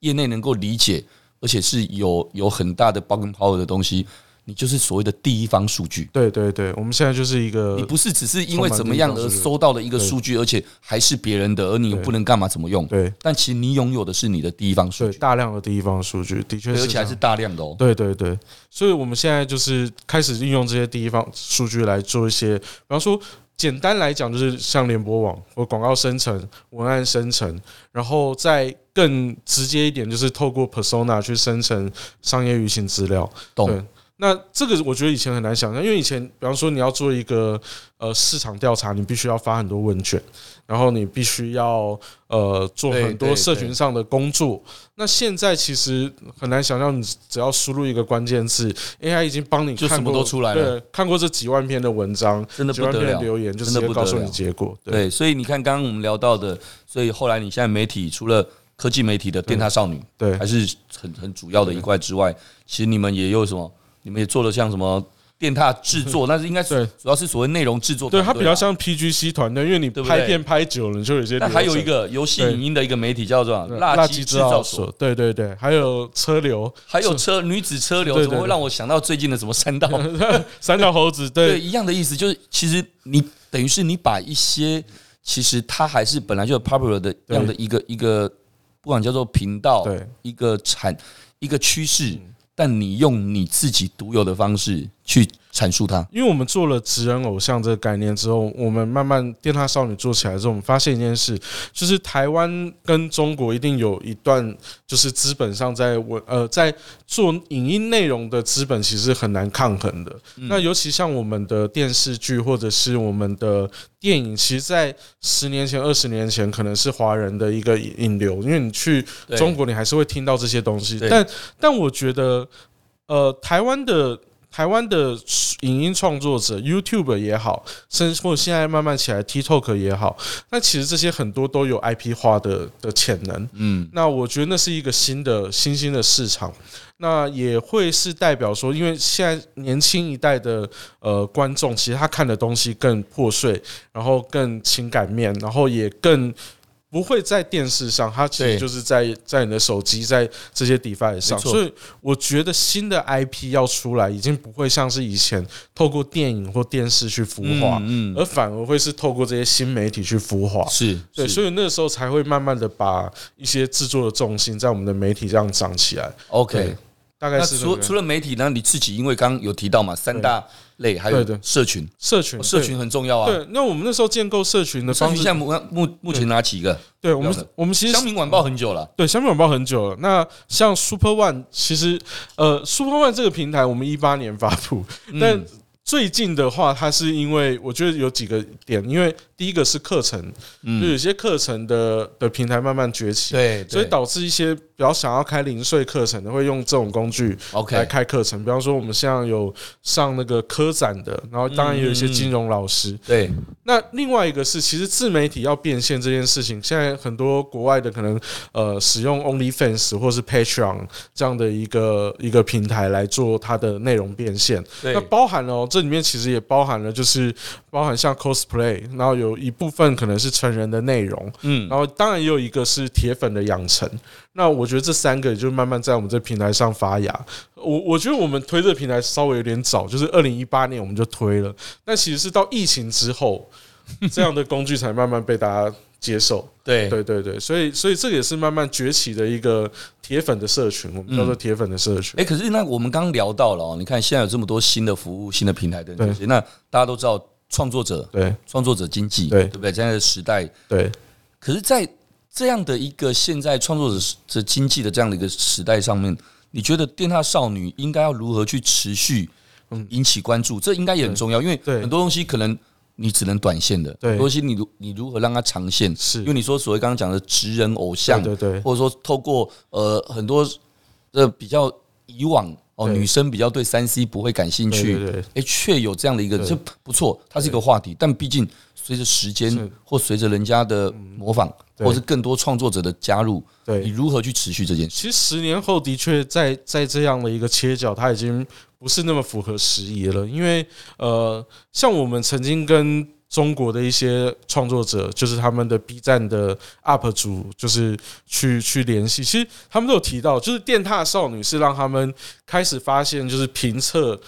[0.00, 1.04] 业内能够理解，
[1.40, 4.06] 而且是有有很大的 bargaining power 的东西。
[4.48, 12.86] 你就是所谓的第一方数据，对对对，我们现在就是一个，你不是只是因为怎么样而收到的一个数据，而且还是别人的，而你又不能干嘛怎么用？
[12.86, 17.76] 对，但其实你拥有的是你的第一方数据，大量的第一方数据，的确，而且还是大量的哦。
[17.78, 18.38] 对对对，
[18.70, 23.20] 所以我们现在就是开始运用这些第一方数据来做一些，比方说，
[23.54, 27.60] 简单来讲就是像联播网或广告生成、文案生成，
[27.92, 33.86] 然后再更直接一点，就是透过 Persona 去生成商业舆情资料，懂？
[34.20, 37.58] 那这个我觉得以前很难想象，因为以前，比方说你要做一个
[37.98, 40.20] 呃市场调查，你必须要发很多问卷，
[40.66, 44.60] 然后你必须要呃做很多社群上的工作。
[44.96, 50.80] 那现在其实很难想象，你只要输入一个关键字，AI 已经帮你看过，就什么都出来了。
[50.80, 54.76] 对，看过这几万篇的文章，真的不得了，留言就直接告诉你结果。
[54.82, 62.34] 对，所以你看刚刚我们聊到的，所以后来你现在媒体除了科技媒体的电塔少女，对，还是很很主要的一块之外，
[62.66, 63.72] 其实你们也有什么？
[64.08, 65.04] 你们也做了像什么
[65.38, 68.08] 电踏制作， 那是应该是主要是所谓内容制作。
[68.08, 71.36] 对，它比较像 PGC 团队，因为你拍片拍久了，你就有些。
[71.36, 74.90] 那还有一个游戏影音的一个媒体叫做垃圾制造所。
[74.98, 79.88] 对对对，还有车流，还有车女子车流，怎么会让我想到最近的什么三道
[80.58, 81.28] 三道猴子？
[81.28, 84.82] 对，一样的意思，就是其实你等于是你把一些
[85.22, 88.26] 其实它还是本来就有 popular 的这样的一个一个，
[88.80, 90.96] 不管叫做频道，对一个产
[91.38, 92.18] 一个趋势。
[92.60, 95.24] 但你用你自己独有的方式去
[95.58, 101.36] 阐述它，因为我们做了职人偶像这个概念之后，我们慢慢电塔少女做起来之后，我们发现一件事，
[101.72, 106.72] 就是台湾跟中国一定有一段就是资本上在文呃在
[107.08, 110.14] 做影音内容的资本其实很难抗衡的。
[110.36, 113.68] 那尤其像我们的电视剧或者是我们的
[113.98, 119.04] 电影，其实，在十年前、二十年前可能是华人的一个引流，因为你去
[119.36, 121.00] 中国，你还是会听到这些东西。
[121.10, 121.26] 但
[121.58, 122.46] 但我觉得，
[123.08, 124.16] 呃，台湾的。
[124.50, 125.16] 台湾的
[125.60, 130.16] 影音创作者，YouTube 也好，甚至或者现在慢慢起来 TikTok 也好，
[130.50, 133.48] 那其实这些很多都有 IP 化的的潜能。
[133.52, 136.52] 嗯，那我觉得那是一个新的新兴的市场，
[136.96, 140.68] 那也会是代表说，因为现在年轻一代的
[141.00, 146.32] 呃观众，其实他看的东西更破碎，然后更情感面，然后也更。
[146.90, 166.10] 不会在电视上，它其实就是在在你的手机，在这些 device 上，所以我觉得新的 IP 要出来，已经不会像是以前透过电影或电视去孵化，嗯，而反而会是透过这些新媒体去孵化，是对，所以那个时候才会慢慢的把一些制作的重心在我们的媒体这样长起来。
[166.28, 166.74] OK。
[167.18, 170.42] 大概是除除了媒体呢，你自己因为刚刚有提到嘛，三大
[170.76, 173.26] 类还有社群，社群社群很重要啊。
[173.26, 176.78] 对，那我们那时候建构社群的方式，现在目目目前哪几个？
[177.00, 179.96] 对我们我们其实香民晚报很久了，对香民晚报很久了。
[179.98, 182.00] 那像 Super One，其实
[182.36, 184.84] 呃 Super One 这个平台我们一八年发布，
[185.20, 185.44] 但
[185.84, 189.14] 最近的话，它是因为我觉得有几个点，因为。
[189.38, 190.20] 第一个是课程，
[190.64, 198.44] 就有些课程的的平台慢慢崛起，对，所以导致一些比较想要开零碎课程的会用这种工具，OK 来开课程。
[198.44, 203.30] 比方说我们现在有上那个科展的，然后当然也有一些金融老师，对。
[203.62, 208.20] 那另外一个是，其实自媒体要变现这件事情，现在很多国外的可能
[208.50, 214.64] 呃使用 OnlyFans 或是 Patreon 这样的一个一个平台来做它的内容变现。
[214.82, 217.32] 那包含了这里面其实也包含了就是
[217.70, 219.27] 包含像 cosplay，然后有。
[219.28, 223.88] 有一部分可能是成人的内容，嗯，然后当然也有一个是铁粉的养成。
[224.32, 227.26] 那我觉得这三个就慢慢在我们这平台上发芽。
[227.54, 233.48] 我我觉得我们推这个平台稍微有点早，就是二零一八年我们就推了，但其实是到疫情之后，
[234.10, 236.48] 这样的工具才慢慢被大家接受。
[236.62, 242.20] 对对对对，所以所以这个也是慢慢崛起的一个铁粉的社群，我们叫做铁粉的社群。
[242.20, 247.22] 哎，可是那我们刚刚聊到了哦，你看现在有这么多新的服务、新的平台等等，那大家都知道。
[247.48, 248.34] 创作者对。
[248.46, 249.44] 创作者经济对。
[249.44, 249.72] 对不对？
[249.72, 250.44] 现在的时代。
[250.68, 250.90] 对，
[251.38, 251.88] 可是，在
[252.32, 254.00] 这样的一个现在创作者
[254.32, 256.16] 的经济的这样的一个时代上面，
[256.50, 259.28] 你觉得电塔少女应该要如何去持续
[259.88, 260.60] 引起关注？
[260.60, 262.56] 这应该也很重要，因为很多东西可能
[262.96, 265.96] 你只能短线的，很多东西你如你如何让它长线？
[265.96, 266.20] 是。
[266.20, 270.48] 因为你说所谓刚刚讲的职人偶像，对对，或者说透过呃很多
[271.12, 271.72] 呃比较
[272.06, 272.56] 以往。
[272.78, 274.96] 哦，女生比较对三 C 不会感兴趣，
[275.34, 277.94] 哎，却有这样的一个这不错，它是一个话题。
[277.98, 283.42] 但毕竟随着时间或随着人家的模仿，或是更多创作者的加入，
[283.82, 284.94] 你如何去持续这件事？
[284.94, 288.46] 其实十年后的确在在这样的一个切角，它已经
[288.78, 290.24] 不是那么符合时宜了。
[290.24, 290.64] 因为
[290.98, 299.22] 呃，像我们曾经跟中国的一些创作者，就是他们的 B 站的 UP 主，就是去去联系。
[299.22, 302.14] 其实他们都有提到，就是电踏少女是让他们
[302.46, 304.18] 开始发现，就是评测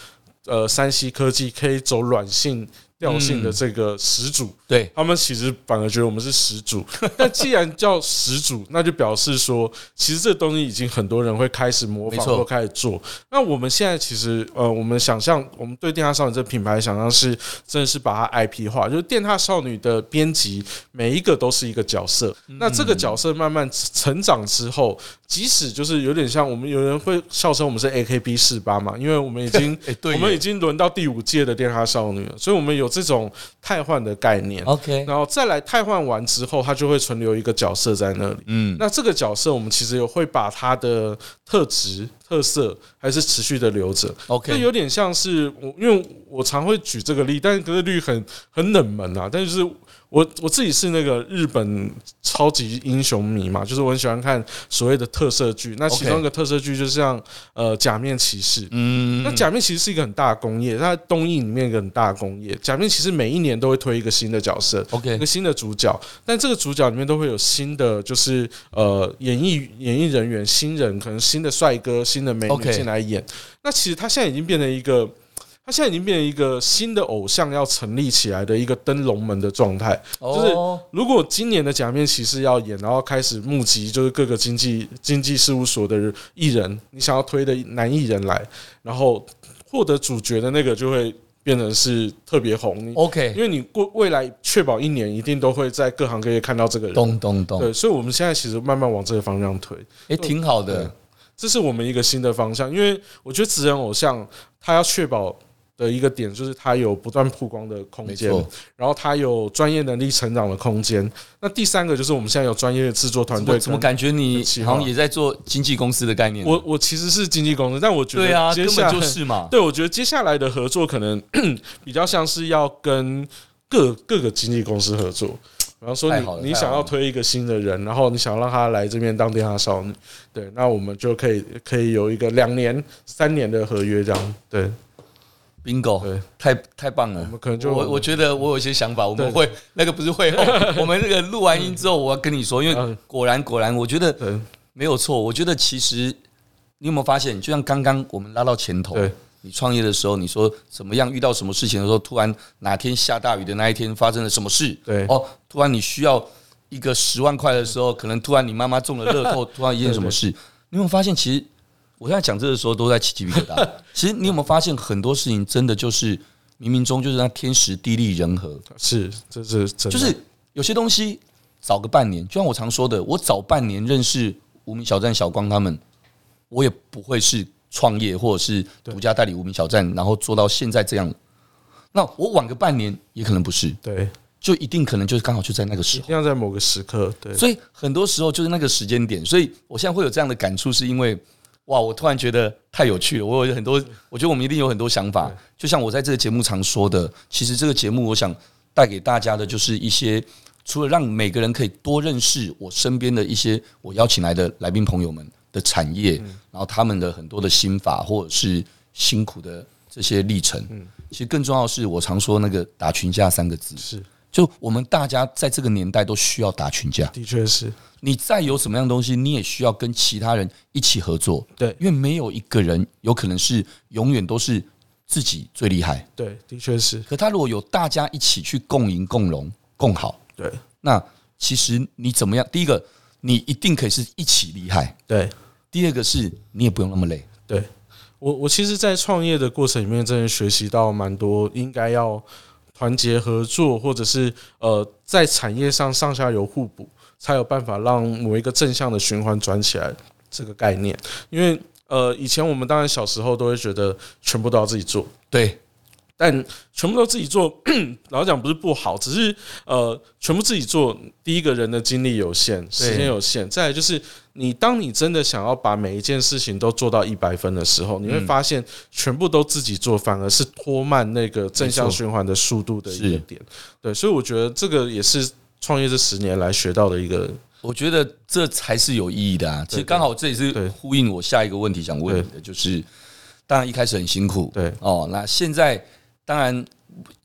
[0.44, 2.68] 呃山西科技可以走软性。
[3.00, 6.84] 调性的这个始祖，对他们其实反而觉得我们是始祖。
[7.16, 13.00] 那既然叫始祖，那就表示说，其实这东西已经很多人会开始模仿或开始做。
[13.30, 17.34] 那我们现在其实，呃，我们想象，我们对电塔少女这品牌想象是，
[17.66, 22.36] 真的是把它 IP 化，就是电塔少女的编辑每一个都是一个角色。
[22.58, 32.89] 那这个角色慢慢成长之后，即使就是有点像我们有人会笑称我们是 AKB 四八嘛，因为我们已经， 我们已经轮到第五届的电塔少女了，所以我们有。
[32.90, 38.36] 这种汰换的概念，OK，然后再来汰换完之后，它就会存留一个角色在那里。
[38.46, 42.08] 嗯，那这个角色我们其实也会把它的特质。
[42.28, 44.14] 特色还是持续的留着。
[44.28, 49.68] OK，那有点像是我，因为我常会举这个例，但是这个例很很冷门啊，但是。
[50.10, 55.74] 我我自己是那个日本超级英雄迷嘛，就是我很喜欢看所谓的特色剧。
[55.78, 57.20] 那其中一个特色剧就像
[57.54, 62.52] 呃假面骑士，嗯，那假面骑士是一个很大的工业，它东映里面一个很大的工业。
[62.60, 73.24] 假面骑士每一年都会推一个新的角色，OK，一个新的主角，但这个主角里面都会有新的，就是呃演艺演艺人员新人，可能新的帅哥、新的美女进来演。
[73.62, 75.08] 那其实他现在已经变成一个。
[75.70, 80.52] 他现在已经变成一个新的偶像要成立起来的一个登龙门的状态，就是
[80.90, 88.44] 如果今年的假面骑士要演，然后开始募集，就是各个经济经济事务所的艺人，你想要推的男艺人来，
[88.82, 89.24] 然后
[89.70, 92.92] 获得主角的那个就会变成是特别红。
[92.96, 96.94] OK，因为你过未来确保一年一定都会在各行各业看到这个人。
[96.96, 97.60] 咚咚咚。
[97.60, 99.78] 对，所以我们现在其实慢慢往这个方向推，
[100.08, 100.92] 也挺好的。
[101.36, 104.26] 这是我们一个新的方向，因为我觉得职人偶像
[104.60, 105.38] 他要确保。
[105.80, 108.30] 的一个点就是它有不断曝光的空间，
[108.76, 111.10] 然后它有专业能力成长的空间。
[111.40, 113.58] 那第三个就是我们现在有专业的制作团队。
[113.58, 116.44] 怎么感觉你好像也在做经纪公司的概念？
[116.44, 119.48] 我我其实是经纪公司，但我觉得对啊，根本就是嘛。
[119.50, 121.18] 对，我觉得接下来的合作可能
[121.82, 123.26] 比较像是要跟
[123.66, 125.28] 各各个经纪公司合作。
[125.80, 129.90] 比方说你你想要推一个新的人，然后你想让他来这边当电话少女，
[130.30, 134.70] 对，那我们就可以可以有一个两年、三年的合约这样，对。
[135.64, 137.20] Bingo，太太棒了！
[137.20, 140.42] 我们可能就我我觉得我有一些想法，我们会那个不是会后，
[140.80, 144.14] 我们那个录完音之后，我要跟你说，因为果然果然，我觉得
[144.72, 145.20] 没有错。
[145.20, 146.14] 我觉得其实
[146.78, 148.96] 你有没有发现，就像刚刚我们拉到前头，
[149.42, 154.74] 你创业的时候，你说怎么样遇到什么事情的时候，突然哪天下大雨的那一天发生了什么事？
[154.84, 156.22] 对哦，突然你需要
[156.70, 160.26] 一个十万块的时候，可能突然你妈妈中了乐透， 突然一件什么事？
[160.70, 161.44] 你有没有发现其实？
[162.00, 163.70] 我现在讲这个时候都在起鸡皮疙瘩。
[163.92, 166.16] 其实你有没有发现很多事情真的就是
[166.58, 169.98] 冥冥中就是那天时地利人和， 是这是真的。
[169.98, 170.16] 就是
[170.54, 171.20] 有些东西
[171.60, 174.34] 早个半年，就像我常说的，我早半年认识
[174.64, 175.78] 无名小站小光他们，
[176.48, 181.14] 我也不会是创业或者是独家代理无名小站，然后做到现在这样。
[181.92, 184.08] 那我晚个半年也可能不是，对，
[184.40, 187.36] 就一定可能就是刚好就在那个时候，要在某个时刻，对。
[187.36, 191.18] 所以很多时候就是那个时间点，所以我现在会有这样的感触，是因为。
[191.70, 191.80] 哇！
[191.80, 193.24] 我突然觉得太有趣了。
[193.24, 195.30] 我有很多，我觉得我们一定有很多想法。
[195.56, 198.34] 就像我在这个节目常说的，其实这个节目我想
[198.74, 200.22] 带给大家的，就是一些
[200.64, 206.16] 除了让每个人可以多认识我身边的一些我邀请来的来宾朋友们的产业，
[206.50, 210.60] 然后他们的很多的心法或者是辛苦的这些历程。
[211.10, 214.02] 其实更重要的是，我常说那个打群架三个字是。
[214.30, 217.72] 就我们大家在这个年代都需要打群架，的确是。
[218.02, 224.64] 你再有什么样东西，你也需要跟其他人一起合作，对，因为没有一个人有可能是永远都是
[225.06, 227.00] 自己最厉害，对，的确是。
[227.00, 231.02] 可他如果有大家一起去共赢、共荣、共好，对，那
[231.36, 232.46] 其实你怎么样？
[232.50, 232.82] 第一个，
[233.20, 235.28] 你一定可以是一起厉害，对。
[235.70, 237.62] 第二个是你也不用那么累，对。
[238.18, 242.22] 我我其实，在创业的过程里面，真的学习到蛮多，应该要。
[242.80, 246.88] 团结合作，或者是呃，在产业上上下游互补，
[247.18, 249.94] 才有办法让某一个正向的循环转起来。
[250.30, 250.96] 这个概念，
[251.28, 255.58] 因为呃，以前我们当然小时候都会觉得全部都要自己做，对。
[256.20, 257.50] 但全部都自己做，
[258.10, 263.98] 老实讲不是不好，只是呃，全部自己做，第一个人的精力有限，时间有限，再来就是
[264.34, 273.40] 你当你真的想要把每一件事情都做到一百分的时候，你会发现全部都自己做，反而是拖慢那个正向循环的速度的一个点。
[273.80, 275.26] 对，所以我觉得这个也是
[275.58, 277.30] 创业这十年来学到的一个，
[277.62, 279.64] 我觉得这才是有意义的啊。
[279.66, 282.84] 其实刚好这也是呼应我下一个问题想问你的，就是
[283.46, 285.82] 当然一开始很辛苦，对哦，那现在。
[286.30, 286.64] 当然，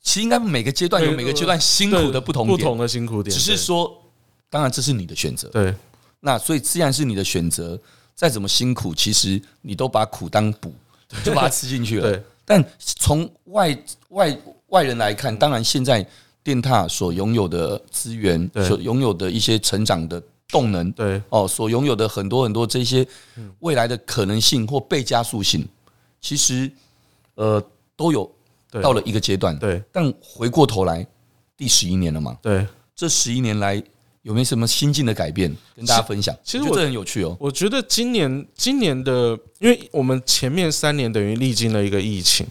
[0.01, 3.31] 其实应该每个阶段有每个阶段辛苦的不同点，不同的辛苦点。
[3.31, 3.95] 只是说，
[4.49, 5.47] 当然这是你的选择。
[5.49, 5.71] 对，
[6.21, 7.79] 那所以既然是你的选择，
[8.15, 10.73] 再怎么辛苦，其实你都把苦当补，
[11.23, 12.09] 就把它吃进去了。
[12.09, 12.23] 对。
[12.45, 13.77] 但从外
[14.09, 14.35] 外
[14.69, 16.03] 外人来看，当然现在
[16.43, 23.07] 电塔所拥有的资源，所拥有的一些成长的动能，对哦，所拥有的很多很多这些
[23.59, 25.63] 未来的可能性或被加速性，
[26.19, 26.71] 其实
[27.35, 27.63] 呃
[27.95, 28.27] 都有。
[28.81, 31.05] 到了一个阶段，对，但回过头来，
[31.57, 33.81] 第十一年了嘛，对，这十一年来
[34.21, 36.35] 有没有什么心境的改变跟大家分享？
[36.43, 37.37] 其实我觉得很有趣哦。
[37.39, 42.45] 我觉得今年今年的，因为我们前面三年等于历经了一个疫情，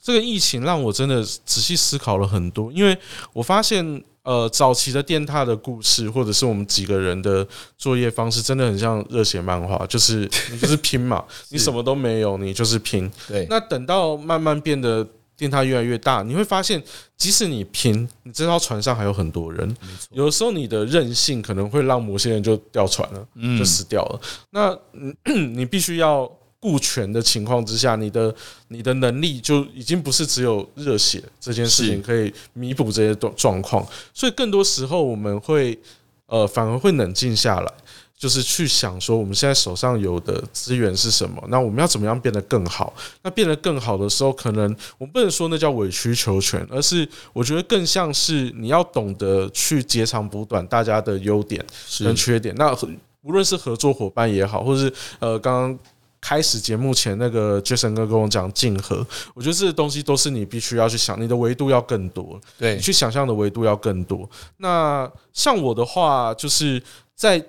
[0.00, 2.96] 这个疫情让我真的仔细思考了很多，因为
[3.32, 7.46] 我发现，呃，早期的电踏的故事，或者是我们几个人的
[7.78, 13.10] 作业方式，真的很像热血漫画， 就是你就是拼嘛，你什么都没有，你就是拼。
[13.28, 15.06] 对，那等到慢慢变得
[15.40, 16.80] 电它越来越大，你会发现，
[17.16, 19.76] 即使你拼，你这艘船上还有很多人，
[20.12, 23.26] 有的时候你的任性可能会让某些人就掉船了，
[23.58, 24.20] 就死掉了。
[24.50, 24.78] 那
[25.34, 26.30] 你必须要。
[26.62, 28.34] 顾全的情况之下，你的
[28.68, 35.78] 你的能力就已经不是只有热血这件事情可以弥补这些状状况，所以更多时候我们会
[36.26, 37.72] 呃反而会冷静下来，
[38.20, 42.92] 就是去想说我们现在手上有的资源是什么，那我们要怎么样变得更好？
[43.22, 44.64] 那变得更好的时候，可能
[44.98, 51.64] 我们不能说那叫委曲求全，而是我觉得更像是你要懂得去截长补短，大家的优点
[52.04, 52.54] 跟缺点。
[52.56, 52.76] 那
[53.22, 55.78] 无论是合作伙伴也好，或是呃刚刚。
[56.22, 58.98] 开始节目前，那个 Jason 哥跟我讲竞合，
[59.32, 64.28] 我觉得这些东西都是你必须要去想，你的维度要更多，对，你去想象的维度要更多。
[64.58, 66.82] 那像我的话，就是
[67.14, 67.42] 在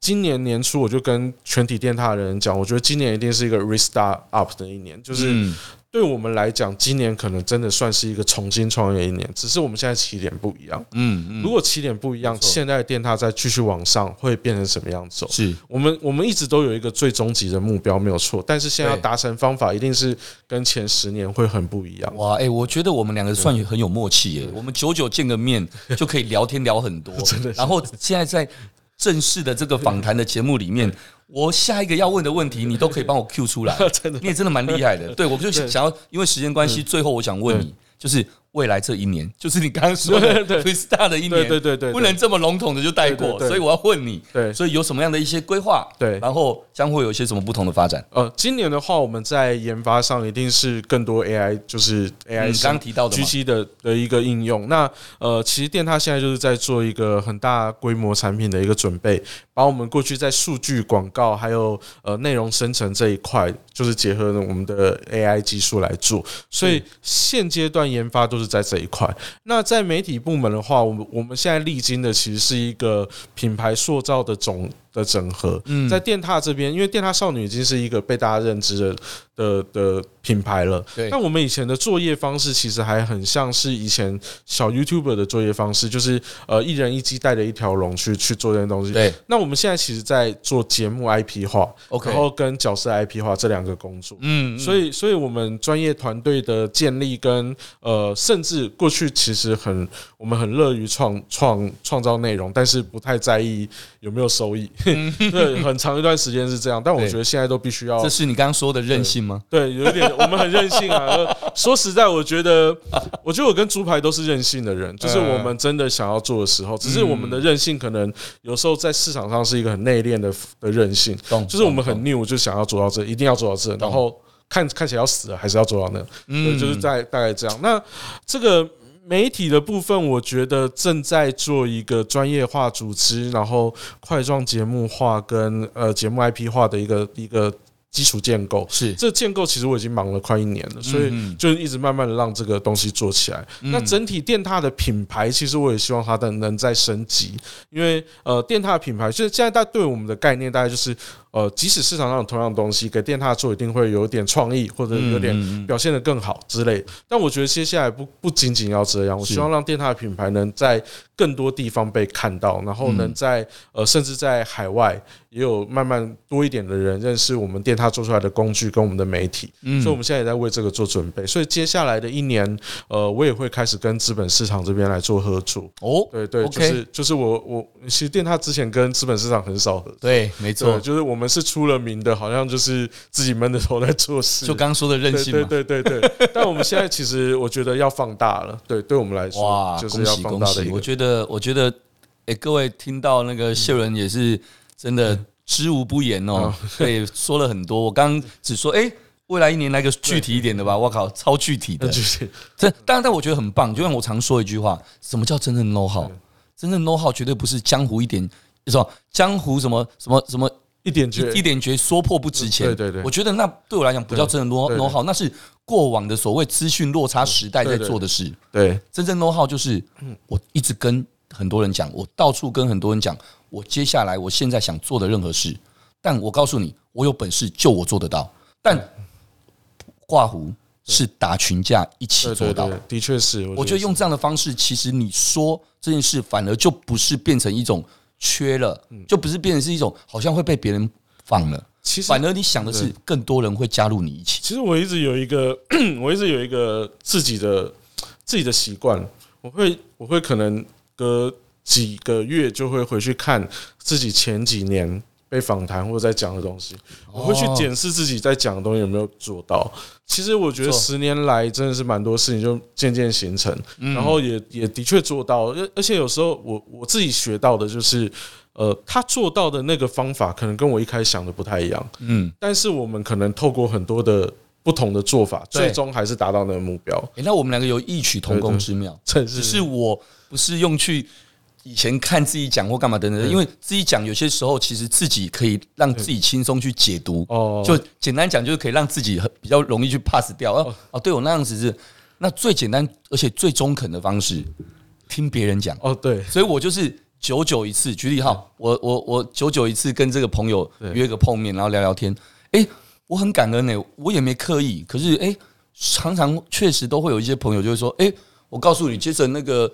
[0.00, 5.32] 今年年初，我就跟全体电塔的人讲，我觉得今年一定是一个 restart up 的一年，就是。
[5.32, 5.54] 嗯
[5.90, 10.84] 对我们来讲，今年可能真的算是一个重新创业一年，只是我们现在起点不一样。
[10.92, 15.26] 嗯嗯，如果起点不一样，现在的电塔再继续往上，会变成什么样走？
[15.30, 18.44] 是我们我们一直都有一个最终极的目标，没有错。
[18.46, 20.14] 但是现在要达成方法，一定是
[20.46, 22.16] 跟前十年会很不一样。
[22.16, 24.48] 哇，哎，我觉得我们两个算很有默契耶。
[24.52, 27.50] 我们久久见个面就可以聊天聊很多， 真的。
[27.52, 28.46] 然后现在在
[28.98, 30.92] 正式的这个访谈的节目里面。
[31.28, 35.14] 我下一个要问的问题，你都可以帮我 Q 出来， 真的，你也真的蛮厉害的。
[35.14, 38.26] 对，我就想要，因为时间关系，最后我想问你，就是。
[38.58, 45.86] 未来这一年， 就是你刚刚说的 restart 的一年，对对对对，不能这么笼统的就带过，所以我要问你，对，所以有什么样的一些规划？
[45.96, 48.04] 对，然后将会有一些什么不同的发展？
[48.10, 54.68] 呃，今年的话，我们在研发上一定是更多 AI，就是 AI 刚刚提到的 GC 的的一个应用。
[54.68, 54.90] 那
[55.20, 59.22] 呃，其实电獭现在就是在做一个很大规模产品的一个准备，
[59.54, 66.24] 把我们过去在数据广告还有呃内容生成这一块，就是结合了我们的 AI 技术来做。
[66.50, 68.47] 所以现阶段研发都是。
[68.48, 69.08] 在这一块，
[69.44, 75.60] 那在媒体部门的话，我们我们现在历经的其实是一个品牌塑造的总的整合。
[75.66, 78.96] 嗯在电踏这边，因为电踏少女已经是一个被大家认知的
[79.36, 80.84] 的的品牌了。
[80.94, 81.08] 对。
[81.10, 88.92] 那我们以前的作业方式其实还很像是以前小 YouTuber 的作业方式，就是呃一人一机带着一条龙去去做这些东西。
[88.92, 89.12] 对。
[89.26, 94.18] 那我们现在其实，在做节目 IP 化，OK，然后跟角色 IP 化这两个工作。
[94.20, 94.58] 嗯。
[94.58, 103.68] 所以，所以我们专业团队的建立跟呃，甚至过去其实很我们很乐于创创创造内容，但是不太在意
[104.00, 104.70] 有没有收益。
[105.30, 108.02] 对，很长一段时间是这样，但我觉得现在都必须要。
[108.02, 109.40] 这是你刚刚说的任性吗？
[109.50, 111.08] 对，有一点，我们很任性啊。
[111.54, 112.76] 说实在，我觉得，
[113.22, 118.12] 我觉得我跟猪排都是任性的人，就是我们真的想要做的时候，只是我们的任性可能
[118.42, 121.16] 有时候在市场上是一个很内敛的的任性，
[121.48, 124.14] 就是我们很 new，就想要做到这，一定要做到这，然后
[124.48, 127.58] 看看起来要死了，还是要做到那，嗯，就是在大概这样。
[127.62, 127.82] 那
[128.24, 128.68] 这个。
[129.08, 137.50] 媒体的部分，我觉得正在做一个专业化组织，然后块状节目化跟呃节目 IP 化的一个一个
[137.90, 138.66] 基础建构。
[138.68, 143.42] 是这建构，其实我已经忙了快一年了，所以就一直慢慢的让这个东西做起来。
[143.62, 147.34] 那整体电踏的品牌，其实我也希望它的能再升级，
[147.70, 150.94] 因为呃电獭的品牌，就是现在大家对我们的概念，大概就是。
[151.30, 156.84] 呃，即使市场上有同样的东西，给电踏做一定会有点创意，或者有点表现得更好之类。
[157.06, 160.82] 但我觉得接下来不不仅仅要这样，我希望让电踏的品牌能在
[161.14, 165.00] 更多地方被看到，然后能在呃甚至在海外
[165.30, 169.52] 也有慢慢多一点的人认识我们电踏做出来的工具跟我们的媒体。
[169.62, 171.26] 所以我们现在也在为这个做准备。
[171.26, 172.58] 所以接下来的一年，
[172.88, 175.70] 呃，我也会开始跟资本市场这边来做合作。
[175.80, 179.98] 哦，对对，就是就是我我其实电踏之前跟资本市场很少合作。
[180.00, 181.28] 对，没错，就是我们。
[181.28, 184.46] 是出了名的，好像就是自己闷着头在做事。
[184.46, 186.12] 就刚刚说的任性，对对对对。
[186.32, 188.58] 但我们现在其实，我觉得要放大了。
[188.66, 190.74] 对，对我们来说，哇，就是要放大的一个。
[190.74, 191.70] 我觉得，我觉得，
[192.24, 194.40] 哎，各位听到那个谢伦也是
[194.74, 196.50] 真的知无不言哦。
[196.78, 197.78] 对，说了很多。
[197.84, 198.90] 我刚刚只说，哎，
[199.26, 200.78] 未来一年来个具体一点的吧。
[200.78, 201.86] 我靠，超具体的。
[202.56, 203.74] 这，当然，但我觉得很棒。
[203.74, 206.10] 就像我常说一句话：什么叫真正 know how？
[206.56, 208.26] 真正 know how 绝对不是江湖一点，
[208.66, 208.86] 是吧？
[209.12, 210.50] 江湖什么什么什么。
[210.82, 212.66] 一点绝，一点绝，说破不值钱。
[212.68, 215.30] 对对对，我觉得那对我来讲不叫真的 know know how，那是
[215.64, 218.32] 过往的所谓资讯落差时代在做的事。
[218.50, 219.82] 对，真正 know how 就是，
[220.26, 223.16] 我一直跟很多人讲，我到处跟很多人讲，
[223.50, 225.54] 我接下来我现在想做的任何事，
[226.00, 228.32] 但我告诉你，我有本事就我做得到。
[228.62, 228.82] 但
[230.06, 230.52] 挂胡
[230.84, 232.70] 是打群架一起做到。
[232.88, 233.46] 的确是。
[233.50, 237.84] 我觉得用这样的方式，其实你说这件事，反而就不是变成一种
[238.18, 240.90] 缺了，就不是变成是一种好像会被别人
[241.24, 241.66] 放了。
[241.82, 244.40] 其实，反而你想的是更多人会加入你一起。
[244.42, 245.58] 其实我一直有一个，
[246.00, 247.72] 我一直有一个自己的
[248.24, 249.02] 自己的习惯，
[249.40, 250.64] 我会我会可能
[250.94, 253.48] 隔几个月就会回去看
[253.78, 255.02] 自己前几年。
[255.28, 256.74] 被访谈或者在讲的东西，
[257.12, 259.70] 我会去检视自己在讲的东西有没有做到。
[260.06, 265.52] 其实我觉得十年来真的是蛮多事情就渐渐形成，然后也也的确做到。
[265.52, 268.10] 而而且有时候我我自己学到的就是，
[268.54, 276.96] 呃，他做到的那个方法可能跟我一开始想的不太一样，嗯，但是我们可能透过很多的不同的做法，最终还是达到那个目标。
[277.16, 280.00] 欸，那我们两个有异曲同工之妙，只是我
[280.30, 281.06] 不是用去。
[281.68, 290.54] 以前看自己讲或干嘛等等，因为自己讲有些时候其实自己可以让自己轻松去解读，哦，就简单讲就是可以让自己比较容易去 pass 掉。
[290.54, 291.76] 哦哦，对我那样子是
[292.16, 294.42] 那最简单而且最中肯的方式，
[295.10, 295.76] 听别人讲。
[295.82, 302.16] 哦，对，所以我就是久久一次，举例哈，我我我久久一次跟这个朋友约个碰面，然后聊聊天。
[302.52, 302.66] 哎，
[303.06, 305.36] 我很感恩呢，我也没刻意，可是哎，
[305.74, 308.10] 常常确实都会有一些朋友就会说，哎，
[308.48, 309.70] 我告诉你，接着那个。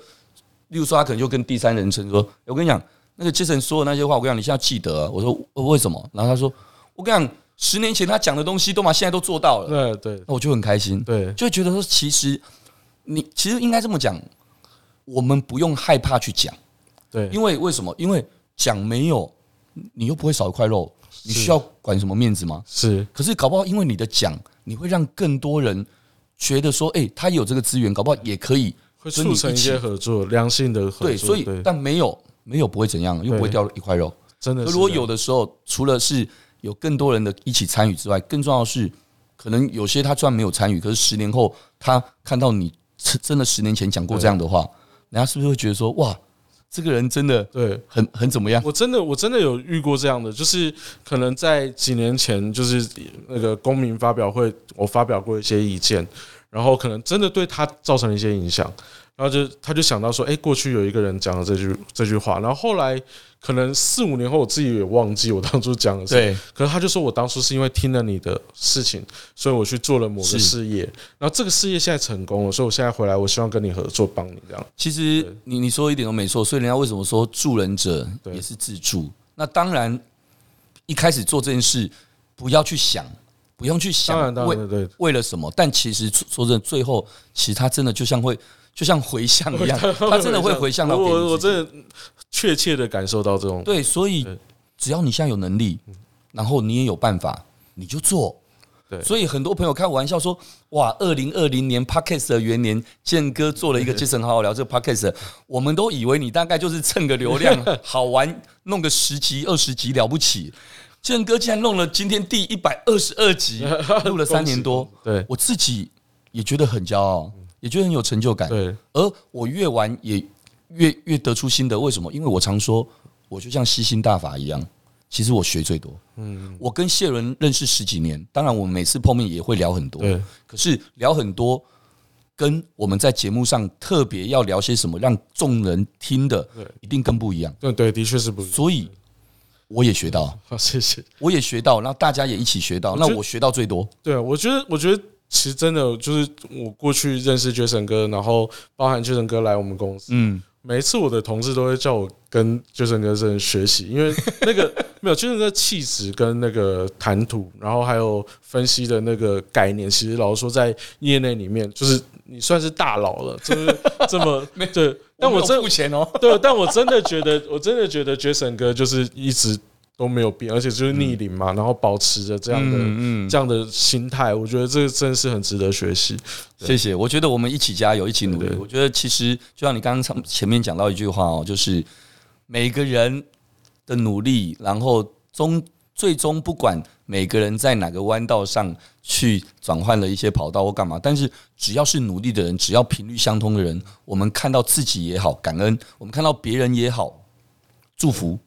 [0.74, 2.82] 例如说，他可能就跟第三人称说：“我跟你讲，
[3.14, 5.38] 那个杰森说的那些话，我跟你讲，你现在要记得。”我说
[5.70, 6.52] ：“为什么？”然后他说
[6.96, 11.00] ：“我跟你讲，十年前他讲的东西，都嘛现在都做到了。”对对，那我就很开心。
[11.04, 12.40] 对，就会觉得说，其实
[13.04, 14.20] 你其实应该这么讲，
[15.04, 16.52] 我们不用害怕去讲。
[17.08, 17.94] 对，因为为什么？
[17.96, 19.32] 因为讲没有，
[19.92, 22.60] 你又不会少一块肉，你需要管什么面子吗？
[22.66, 23.06] 是。
[23.12, 25.86] 可是搞不好，因为你的讲，你会让更多人
[26.36, 28.74] 觉得说：“哎，他有这个资源，搞不好也可以。”
[29.04, 31.08] 会促成一些合作，良性的合作。
[31.08, 34.10] 对，所以但没有没有不会怎样，又不会掉一块肉。
[34.40, 36.26] 真的，如果有的时候，除了是
[36.62, 38.90] 有更多人的一起参与之外，更重要的是，
[39.36, 42.72] 可能有些他虽然没有参与，可是十年后他看到你
[43.20, 44.66] 真的十年前讲过这样的话，
[45.10, 46.18] 人家是不是会觉得说，哇，
[46.70, 48.62] 这个人真的对很很怎么样？
[48.64, 50.74] 我真的我真的有遇过这样的，就是
[51.04, 52.88] 可能在几年前，就是
[53.28, 56.06] 那个公民发表会，我发表过一些意见。
[56.54, 58.64] 然后可能真的对他造成了一些影响，
[59.16, 62.96] 然后就他就想到说，哎，过去有一个人讲了这句这句话，然后后来
[63.40, 70.84] 可能四五年后，我自己也忘记我当初讲的是，对，可是他就说我当初是因为听了你的事情，所以我去做了某个事业，
[71.18, 74.66] 然后这个事业现在成功了，所以我现在回来，我希望跟你合作，帮你这样。
[74.76, 79.10] 其实你你说一点都没错，所以人家为什么说助人者也是自助？
[79.34, 79.98] 那当然
[80.86, 81.90] 一开始做这件事，
[82.36, 83.04] 不要去想。
[83.56, 88.38] 不用去想为为了什么，但其实说真的，最后其实他真的就像会
[88.74, 91.32] 就像回向一样， 他真的会回向到我。
[91.32, 91.72] 我真的
[92.30, 94.26] 确切的感受到这种对，所以
[94.76, 95.78] 只要你现在有能力，
[96.32, 97.44] 然后你也有办法，
[97.74, 98.36] 你就做。
[98.90, 100.36] 对，所以很多朋友开玩笑说
[100.70, 105.14] ：“哇，二零二零年 Podcast 的元年，健哥做了一个杰森好好聊这个 Podcast，
[105.46, 110.52] 我们都以为你大概就是蹭个流量， 好玩，弄个十集二十集了不起。”
[111.04, 113.62] 建哥竟然弄了今天第一百二十二集，
[114.06, 115.90] 录了三年多，对我自己
[116.32, 117.30] 也觉得很骄傲，
[117.60, 118.48] 也觉得很有成就感。
[118.48, 120.24] 对，而我越玩也
[120.70, 121.78] 越越得出心得。
[121.78, 122.10] 为什么？
[122.10, 122.88] 因为我常说，
[123.28, 124.66] 我就像吸星大法一样，
[125.10, 125.92] 其实我学最多。
[126.16, 130.00] 嗯，我跟谢伦认识十几年，当然我们每次碰面也会聊很多。
[130.00, 131.62] 对，可是聊很多，
[132.34, 136.48] 跟我们在节目上特别要聊些什么，让众人听的，
[136.80, 137.54] 一定更不一样。
[137.60, 138.54] 对对，的确是不一样。
[138.54, 138.88] 所以。
[139.68, 141.02] 我也学到， 好，谢谢。
[141.18, 143.88] 我也学到，然后大家也一起学到，那我学到最多。
[144.02, 163.76] 对啊，我觉得，我觉得其实真的就是我过去认识杰森哥，然后包含杰森哥来我们公司，嗯，每一次我的同事都会叫我跟杰森哥这人学习，因为 那个没有杰森哥气质跟那个谈吐，然后还有分析的那个概念，其实老实说在业内里面，就是你算是大佬了，就是
[164.08, 164.96] 这么对。
[165.18, 169.58] 但我真付钱哦 对，但我真的觉得，我真的觉得杰森哥就是一直
[169.96, 172.78] 都没有变，而且就是逆龄嘛，然后保持着这样的
[173.30, 176.16] 这样的心态，我觉得这个真的是很值得学习。
[176.58, 178.50] 谢谢，我觉得我们一起加油，一起努力。
[178.58, 181.82] 我觉得其实就像你刚刚前面讲到一句话哦，就是
[182.46, 183.22] 每个人
[183.86, 185.62] 的努力，然后终
[185.94, 197.12] 最终不管每个人在哪个弯道上去转换了一些跑道或干嘛，但是只要是努力的人，只要频率相通的人，我们看到自己也好，感恩；我们看到别人也好，
[197.96, 198.38] 祝福，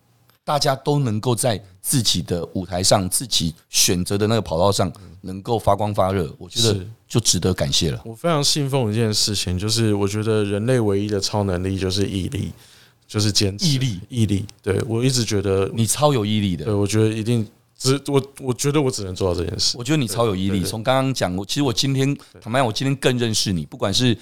[0.44, 4.92] 大家都能够在自己的舞台上、自己选择的那个跑道上，
[5.22, 6.34] 能够发光发热。
[6.38, 8.02] 我觉得就值得感谢了。
[8.06, 12.52] 我非常信奉一件事情，就是我觉得人类唯一的超能力就是毅力。
[13.08, 14.46] 就是坚持毅力，毅力。
[14.62, 16.66] 对，我一直觉得你超有毅力的。
[16.66, 17.48] 对，我觉得一定
[17.78, 19.78] 只我我觉得我只能做到这件事。
[19.78, 20.64] 我觉得你超有毅力。
[20.64, 23.66] 从刚刚讲，我其实我今天坦白讲，我今天更认识你。
[23.66, 24.18] 不管是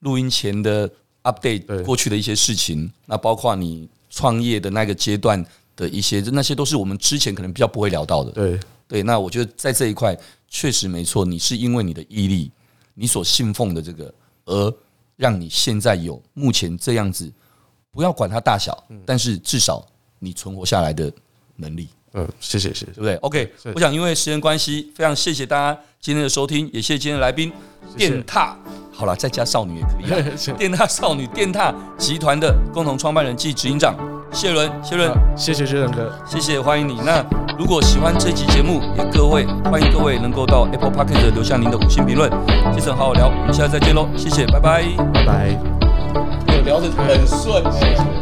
[0.00, 0.88] 录音前的
[1.24, 5.44] update 过去的一些事情，那包括你创业的那个阶段
[5.74, 8.30] 的一些，那些都是我们之前可能比较不会聊到的。
[8.30, 12.52] 对对，那我觉得在这一块确实没错，你是因为你的毅力，
[12.94, 14.74] 你所信奉的这个，而
[15.16, 17.32] 让你现在有目前这样子，
[17.90, 19.84] 不要管它大小，但是至少
[20.18, 21.12] 你存活下来的
[21.56, 21.88] 能力。
[22.14, 27.50] 嗯，谢谢谢谢，对不对？OK，我想因为时间关系，非常谢谢大家今天的收听，也谢谢今天的来宾
[27.96, 28.56] 电踏。
[28.94, 30.52] 好了，再加少女也可以。
[30.58, 33.96] 电踏少女，电踏集团的共同创办人及执行长
[34.30, 37.00] 谢伦，谢伦，谢谢谢伦哥，谢谢，欢迎你。
[37.04, 37.24] 那
[37.58, 42.30] 如果喜欢这期节目，也各位欢迎各位能够到 Apple Podcast 留下您的五星评论。
[42.74, 44.84] 杰森好好聊，我们下次再见喽，谢谢，拜拜，
[45.14, 45.58] 拜拜。
[46.64, 48.21] 聊得很顺。